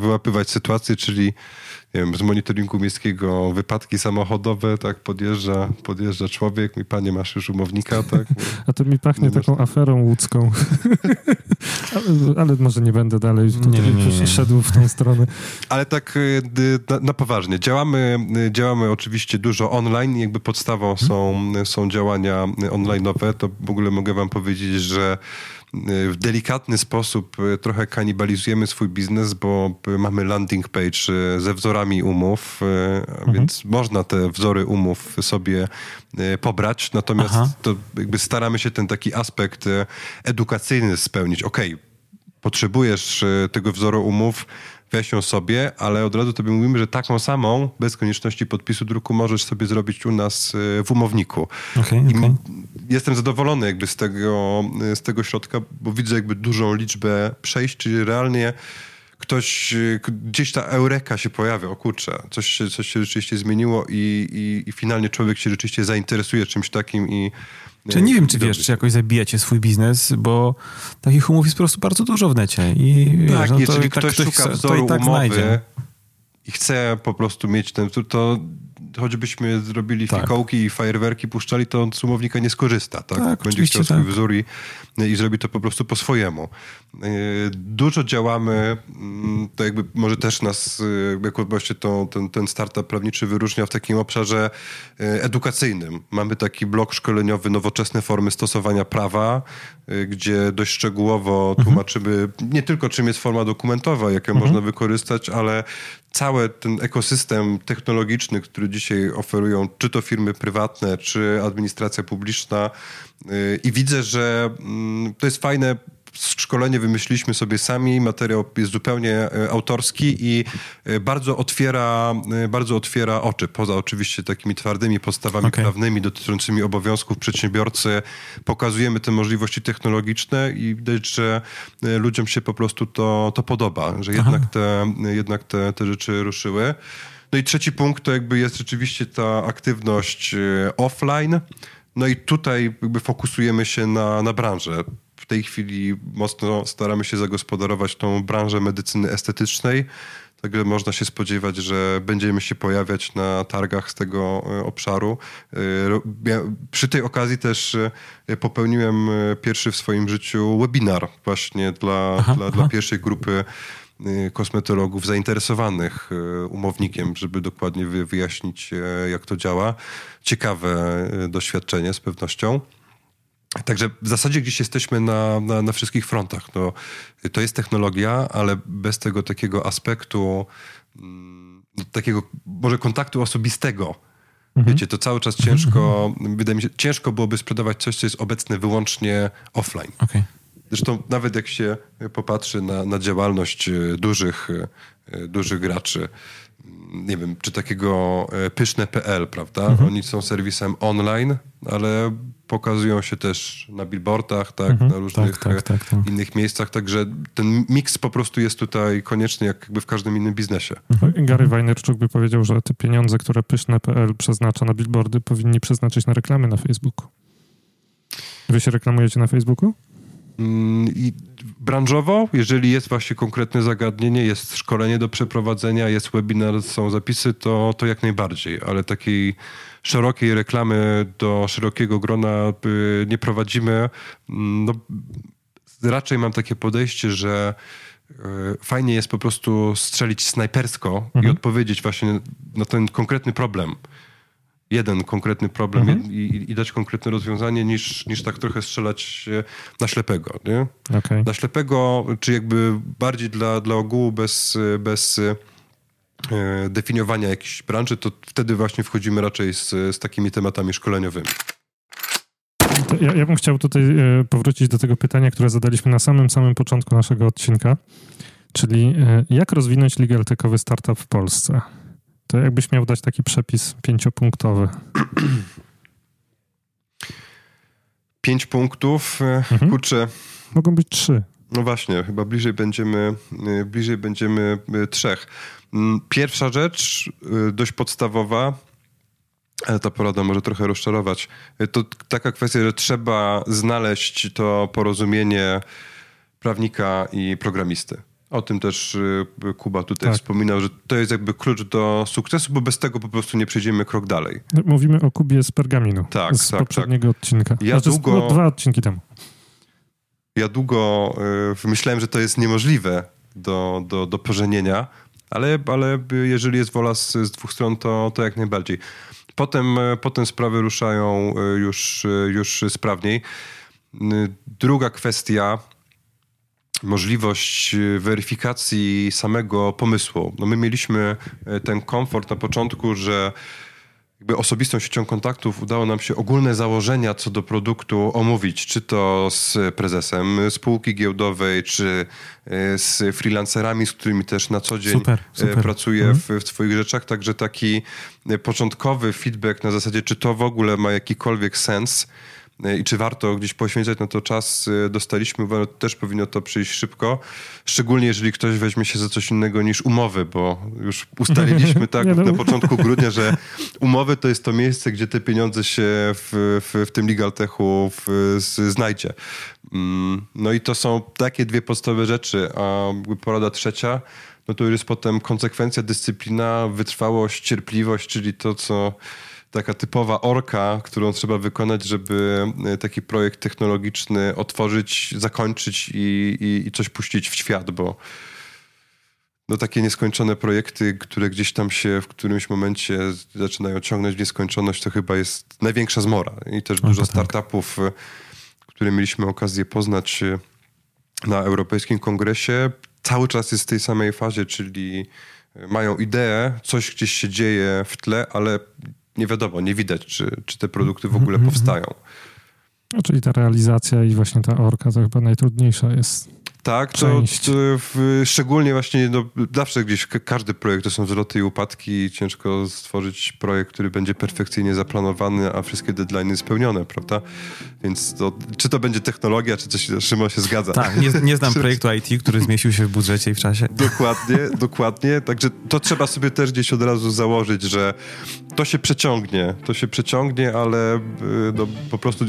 [0.00, 1.32] wyłapywać sytuację, czyli
[1.94, 8.02] wiem, z monitoringu miejskiego wypadki samochodowe, tak, podjeżdża, podjeżdża człowiek, mi panie, masz już umownika,
[8.02, 8.26] tak?
[8.66, 9.60] A to mi pachnie taką masz...
[9.60, 10.50] aferą łódzką.
[11.94, 15.26] ale, ale, może nie będę dalej tutaj nie, nie, nie, szedł w tą stronę.
[15.68, 16.42] Ale tak y,
[16.90, 17.60] na, na, poważnie.
[17.60, 23.90] Działamy, y, działamy oczywiście dużo online, jakby podstawą są, są działania online'owe, to w ogóle
[23.90, 25.18] mogę wam powiedzieć, że
[26.10, 30.98] w delikatny sposób e, trochę kanibalizujemy swój biznes, bo mamy landing page
[31.38, 33.32] ze wzorami umów, mhm.
[33.32, 35.68] więc można te wzory umów sobie
[36.40, 39.64] pobrać, natomiast to jakby staramy się ten taki aspekt
[40.24, 41.42] edukacyjny spełnić.
[41.42, 41.86] Okej, okay,
[42.40, 44.46] potrzebujesz tego wzoru umów,
[45.12, 49.44] ją sobie, ale od razu tobie mówimy, że taką samą, bez konieczności podpisu druku, możesz
[49.44, 50.52] sobie zrobić u nas
[50.84, 51.48] w umowniku.
[51.76, 52.34] Okay, okay.
[52.90, 54.64] Jestem zadowolony jakby z tego,
[54.94, 58.52] z tego środka, bo widzę jakby dużą liczbę przejść, czyli realnie
[59.18, 59.74] ktoś,
[60.24, 64.68] gdzieś ta eureka się pojawia, o kurczę, coś się, coś się rzeczywiście zmieniło i, i,
[64.70, 67.30] i finalnie człowiek się rzeczywiście zainteresuje czymś takim i
[67.88, 70.54] czy nie wiem, czy wiesz, czy jakoś zabijacie swój biznes, bo
[71.00, 72.72] takich umów jest po prostu bardzo dużo w necie.
[72.72, 75.60] I tak, wiesz, no jeżeli to, ktoś, ktoś szuka wzoru to i tak umowy znajdzie.
[76.46, 78.38] i chce po prostu mieć ten, to
[78.98, 80.20] choćbyśmy zrobili tak.
[80.20, 83.18] fikołki i fajerwerki puszczali, to on z umownika nie skorzysta, tak?
[83.18, 84.06] tak Będzie chciał swój tak.
[84.06, 84.44] wzór i,
[84.98, 86.48] i zrobi to po prostu po swojemu.
[86.94, 87.08] E,
[87.54, 92.86] dużo działamy, mm, to jakby może też nas, e, jako właśnie to, ten, ten startup
[92.86, 94.50] prawniczy wyróżnia w takim obszarze
[95.00, 96.00] e, edukacyjnym.
[96.10, 99.42] Mamy taki blok szkoleniowy, nowoczesne formy stosowania prawa,
[100.08, 101.64] gdzie dość szczegółowo mhm.
[101.64, 104.46] tłumaczymy nie tylko czym jest forma dokumentowa, jaką mhm.
[104.46, 105.64] można wykorzystać, ale
[106.10, 112.70] cały ten ekosystem technologiczny, który dzisiaj oferują czy to firmy prywatne, czy administracja publiczna.
[113.30, 115.76] Y, I widzę, że mm, to jest fajne
[116.14, 120.44] szkolenie wymyśliliśmy sobie sami, materiał jest zupełnie e, autorski i
[120.84, 125.64] e, bardzo otwiera, e, bardzo otwiera oczy, poza oczywiście takimi twardymi podstawami okay.
[125.64, 128.02] prawnymi dotyczącymi obowiązków przedsiębiorcy.
[128.44, 131.40] Pokazujemy te możliwości technologiczne i widać, że
[131.82, 136.74] ludziom się po prostu to, to podoba, że jednak, te, jednak te, te rzeczy ruszyły.
[137.32, 140.34] No i trzeci punkt to jakby jest rzeczywiście ta aktywność
[140.76, 141.40] offline.
[141.96, 144.84] No i tutaj jakby fokusujemy się na, na branżę
[145.24, 149.84] w tej chwili mocno staramy się zagospodarować tą branżę medycyny estetycznej.
[150.40, 155.18] Także można się spodziewać, że będziemy się pojawiać na targach z tego e, obszaru.
[155.52, 155.56] E,
[156.70, 157.76] przy tej okazji też
[158.26, 159.08] e, popełniłem
[159.42, 162.56] pierwszy w swoim życiu webinar właśnie dla, aha, dla, aha.
[162.56, 163.44] dla pierwszej grupy
[164.32, 166.10] kosmetologów zainteresowanych
[166.50, 168.70] umownikiem, żeby dokładnie wyjaśnić,
[169.10, 169.74] jak to działa.
[170.22, 172.60] Ciekawe doświadczenie z pewnością.
[173.62, 176.54] Także w zasadzie gdzieś jesteśmy na, na, na, wszystkich frontach.
[176.54, 176.72] No,
[177.32, 180.46] to jest technologia, ale bez tego takiego aspektu,
[180.96, 183.94] mm, takiego może kontaktu osobistego.
[184.56, 184.74] Mhm.
[184.74, 186.36] Wiecie, to cały czas ciężko, mhm.
[186.36, 189.92] wydaje mi się, ciężko byłoby sprzedawać coś, co jest obecne wyłącznie offline.
[189.98, 190.22] Okay.
[190.68, 191.76] Zresztą nawet jak się
[192.12, 194.48] popatrzy na, na działalność e, dużych,
[195.12, 196.08] e, dużych graczy,
[196.92, 199.66] nie wiem, czy takiego e, pyszne.pl, prawda?
[199.66, 199.88] Mhm.
[199.88, 201.36] Oni są serwisem online,
[201.66, 204.90] ale pokazują się też na billboardach, tak, mhm.
[204.90, 209.02] na różnych tak, tak, tak, tak, innych miejscach, także ten miks po prostu jest tutaj
[209.02, 210.74] konieczny, jak jakby w każdym innym biznesie.
[210.90, 211.26] Mhm.
[211.26, 216.12] Gary Wajnerczuk by powiedział, że te pieniądze, które pyszne.pl przeznacza na billboardy, powinni przeznaczyć na
[216.12, 217.08] reklamy na Facebooku.
[218.48, 219.74] Wy się reklamujecie na Facebooku?
[220.38, 221.12] Mm, I
[221.60, 227.74] branżowo, jeżeli jest właśnie konkretne zagadnienie, jest szkolenie do przeprowadzenia, jest webinar, są zapisy, to,
[227.78, 229.34] to jak najbardziej, ale takiej
[229.82, 232.52] szerokiej reklamy do szerokiego grona
[233.06, 233.90] nie prowadzimy.
[234.28, 234.72] Mm, no,
[235.82, 237.54] raczej mam takie podejście, że
[238.10, 238.14] e,
[238.62, 241.24] fajnie jest po prostu strzelić snajpersko mhm.
[241.24, 242.20] i odpowiedzieć właśnie
[242.54, 243.74] na ten konkretny problem
[244.74, 246.12] jeden konkretny problem mhm.
[246.12, 249.28] i, i, dać konkretne rozwiązanie, niż, niż tak trochę strzelać
[249.80, 250.40] na ślepego.
[250.44, 250.66] Nie?
[250.98, 251.24] Okay.
[251.26, 255.20] Na ślepego, czy jakby bardziej dla, dla ogółu bez, bez
[256.30, 261.26] e, definiowania jakiejś branży, to wtedy właśnie wchodzimy raczej z, z takimi tematami szkoleniowymi.
[263.00, 266.54] Ja, ja, bym chciał tutaj e, powrócić do tego pytania, które zadaliśmy na samym samym
[266.54, 267.76] początku naszego odcinka,
[268.52, 270.24] czyli e, jak rozwinąć legal
[270.56, 271.60] startup w Polsce?
[272.26, 274.68] To jakbyś miał dać taki przepis pięciopunktowy.
[278.20, 279.70] Pięć punktów, e, mhm.
[279.70, 280.08] kurczę.
[280.54, 281.22] Mogą być trzy.
[281.52, 283.14] No właśnie, chyba bliżej będziemy,
[283.60, 285.26] e, bliżej będziemy e, trzech.
[285.74, 287.10] Mm, pierwsza rzecz,
[287.52, 288.58] dość podstawowa,
[289.66, 291.28] ale ta porada może trochę rozczarować.
[291.72, 295.60] To taka kwestia, że trzeba znaleźć to porozumienie
[296.40, 298.02] prawnika i programisty.
[298.34, 299.26] O tym też y,
[299.58, 300.18] Kuba tutaj tak.
[300.18, 303.84] wspominał, że to jest jakby klucz do sukcesu, bo bez tego po prostu nie przejdziemy
[303.84, 304.40] krok dalej.
[304.64, 306.04] Mówimy o Kubie z Pergaminu.
[306.10, 307.16] Tak, z tak, poprzedniego tak.
[307.16, 307.56] odcinka.
[307.60, 308.98] Ja znaczy, długo, no, dwa odcinki temu.
[310.36, 311.14] Ja długo
[311.64, 313.04] y, myślałem, że to jest niemożliwe
[313.36, 314.86] do, do, do pożenienia,
[315.30, 318.78] ale, ale jeżeli jest wola z, z dwóch stron, to, to jak najbardziej.
[319.34, 323.22] Potem, y, potem sprawy ruszają już, już sprawniej.
[324.46, 325.58] Druga kwestia
[326.82, 330.34] możliwość e, weryfikacji samego pomysłu.
[330.38, 331.16] No my mieliśmy
[331.46, 333.32] e, ten komfort na początku, że
[334.20, 339.28] jakby osobistą siecią kontaktów udało nam się ogólne założenia co do produktu omówić, czy to
[339.30, 342.06] z prezesem spółki giełdowej, czy
[342.46, 345.62] e, z freelancerami, z którymi też na co dzień super, super.
[345.62, 346.40] pracuję mhm.
[346.40, 347.04] w, w swoich rzeczach.
[347.04, 347.82] Także taki
[348.42, 352.06] początkowy feedback na zasadzie, czy to w ogóle ma jakikolwiek sens,
[352.78, 356.72] i czy warto gdzieś poświęcać na to czas, y, dostaliśmy, bo też powinno to przyjść
[356.72, 357.18] szybko.
[357.64, 362.14] Szczególnie jeżeli ktoś weźmie się za coś innego niż umowy, bo już ustaliliśmy tak na
[362.14, 362.32] no.
[362.32, 363.36] początku grudnia, że
[363.80, 365.82] umowy to jest to miejsce, gdzie te pieniądze się
[366.14, 368.36] w, w, w tym legal techu w,
[368.68, 369.12] znajdzie.
[369.72, 374.00] Mm, no i to są takie dwie podstawowe rzeczy, a porada trzecia,
[374.48, 378.94] no to już jest potem konsekwencja, dyscyplina, wytrwałość, cierpliwość, czyli to, co
[379.54, 386.68] taka typowa orka, którą trzeba wykonać, żeby e, taki projekt technologiczny otworzyć, zakończyć i, i,
[386.68, 387.96] i coś puścić w świat, bo
[389.48, 392.98] no takie nieskończone projekty, które gdzieś tam się w którymś momencie
[393.34, 396.34] zaczynają ciągnąć w nieskończoność, to chyba jest największa zmora.
[396.52, 397.10] I też dużo tak.
[397.10, 397.78] startupów,
[398.66, 400.20] które mieliśmy okazję poznać
[401.26, 402.70] na Europejskim Kongresie,
[403.02, 405.06] cały czas jest w tej samej fazie, czyli
[405.68, 408.58] mają ideę, coś gdzieś się dzieje w tle, ale
[409.16, 411.52] nie wiadomo, nie widać, czy, czy te produkty w ogóle mhm, mhm.
[411.52, 411.84] powstają.
[412.92, 416.30] No, czyli ta realizacja i właśnie ta orka to chyba najtrudniejsza jest.
[416.64, 417.06] Tak, to,
[417.46, 422.10] to w, szczególnie właśnie no, zawsze gdzieś każdy projekt to są wzloty i upadki.
[422.10, 427.20] Ciężko stworzyć projekt, który będzie perfekcyjnie zaplanowany, a wszystkie deadlines spełnione, prawda?
[427.82, 430.72] Więc to, czy to będzie technologia, czy coś, Szymon się zgadza.
[430.72, 433.68] Tak, nie, nie znam projektu IT, który zmieścił się w budżecie i w czasie.
[433.70, 435.20] Dokładnie, dokładnie.
[435.20, 437.94] Także to trzeba sobie też gdzieś od razu założyć, że
[438.56, 441.00] to się przeciągnie, to się przeciągnie, ale y,
[441.54, 442.24] no, po prostu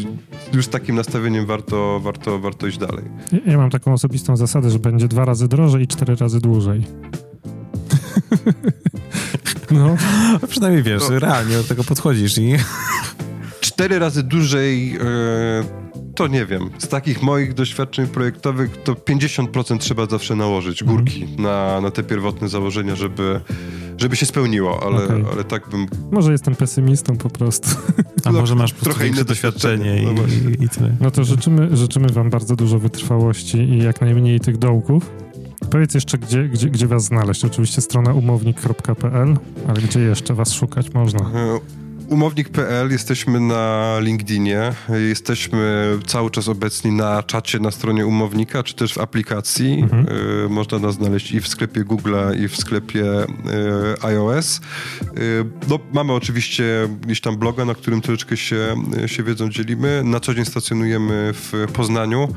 [0.53, 3.05] już z takim nastawieniem warto, warto, warto iść dalej.
[3.31, 6.83] Ja, ja mam taką osobistą zasadę, że będzie dwa razy drożej i cztery razy dłużej.
[9.71, 9.97] no.
[10.41, 10.47] no.
[10.47, 11.19] Przynajmniej wiesz, no.
[11.19, 12.55] realnie do tego podchodzisz i...
[13.59, 14.93] Cztery razy dłużej...
[14.93, 15.84] Yy
[16.15, 16.69] to nie wiem.
[16.77, 21.41] Z takich moich doświadczeń projektowych to 50% trzeba zawsze nałożyć górki mm.
[21.41, 23.41] na, na te pierwotne założenia, żeby,
[23.97, 25.25] żeby się spełniło, ale, okay.
[25.31, 25.85] ale tak bym...
[26.11, 27.69] Może jestem pesymistą po prostu.
[28.25, 30.21] A no, może masz trochę inne doświadczenie i, no
[30.59, 30.95] i, tyle.
[31.01, 35.11] No to życzymy, życzymy wam bardzo dużo wytrwałości i jak najmniej tych dołków.
[35.71, 37.45] Powiedz jeszcze, gdzie, gdzie, gdzie was znaleźć.
[37.45, 39.37] Oczywiście strona umownik.pl,
[39.67, 41.31] ale gdzie jeszcze was szukać można?
[42.09, 44.73] Umownik.pl, jesteśmy na LinkedInie,
[45.09, 49.79] jesteśmy cały czas obecni na czacie na stronie umownika, czy też w aplikacji.
[49.79, 50.07] Mhm.
[50.45, 53.27] Y, można nas znaleźć i w sklepie Google'a, i w sklepie y,
[54.01, 54.61] iOS.
[55.17, 58.75] Y, no, mamy oczywiście gdzieś tam bloga, na którym troszeczkę się,
[59.05, 60.01] się wiedzą dzielimy.
[60.03, 62.27] Na co dzień stacjonujemy w Poznaniu,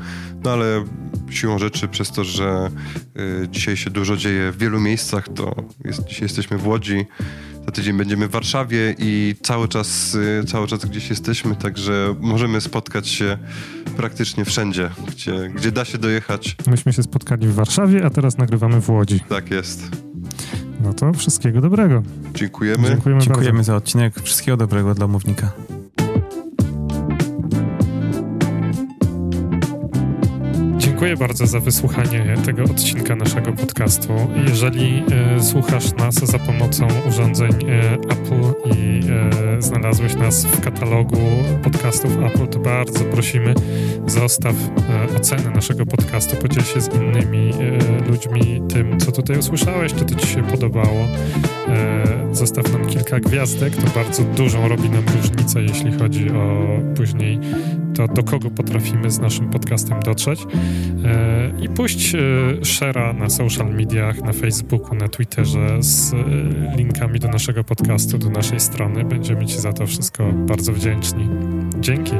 [0.43, 0.85] no ale
[1.29, 2.69] siłą rzeczy przez to, że
[3.49, 5.55] dzisiaj się dużo dzieje w wielu miejscach, to
[5.85, 7.05] jest, dzisiaj jesteśmy w Łodzi,
[7.65, 12.61] za tydzień będziemy w Warszawie i cały czas, y, cały czas gdzieś jesteśmy, także możemy
[12.61, 13.37] spotkać się
[13.97, 16.55] praktycznie wszędzie, gdzie, gdzie da się dojechać.
[16.67, 19.19] Myśmy się spotkali w Warszawie, a teraz nagrywamy w Łodzi.
[19.29, 19.91] Tak jest.
[20.83, 22.03] No to wszystkiego dobrego.
[22.33, 22.87] Dziękujemy.
[22.87, 24.21] Dziękujemy, Dziękujemy za odcinek.
[24.23, 25.51] Wszystkiego dobrego dla mównika.
[30.99, 34.13] Dziękuję bardzo za wysłuchanie tego odcinka naszego podcastu.
[34.47, 35.03] Jeżeli
[35.37, 39.01] e, słuchasz nas za pomocą urządzeń e, Apple i
[39.57, 41.17] e, znalazłeś nas w katalogu
[41.63, 43.53] podcastów Apple, to bardzo prosimy,
[44.07, 44.55] zostaw
[45.11, 50.05] e, ocenę naszego podcastu, podziel się z innymi e, ludźmi tym, co tutaj usłyszałeś, czy
[50.05, 51.07] to ci się podobało.
[51.67, 57.39] E, zostaw nam kilka gwiazdek, to bardzo dużą robi nam różnicę, jeśli chodzi o później
[57.99, 60.45] to, do kogo potrafimy z naszym podcastem dotrzeć.
[61.05, 62.17] E, I puść e,
[62.61, 66.17] share'a na social mediach, na Facebooku, na Twitterze z e,
[66.77, 69.03] linkami do naszego podcastu, do naszej strony.
[69.03, 71.29] Będziemy Ci za to wszystko bardzo wdzięczni.
[71.79, 72.13] Dzięki.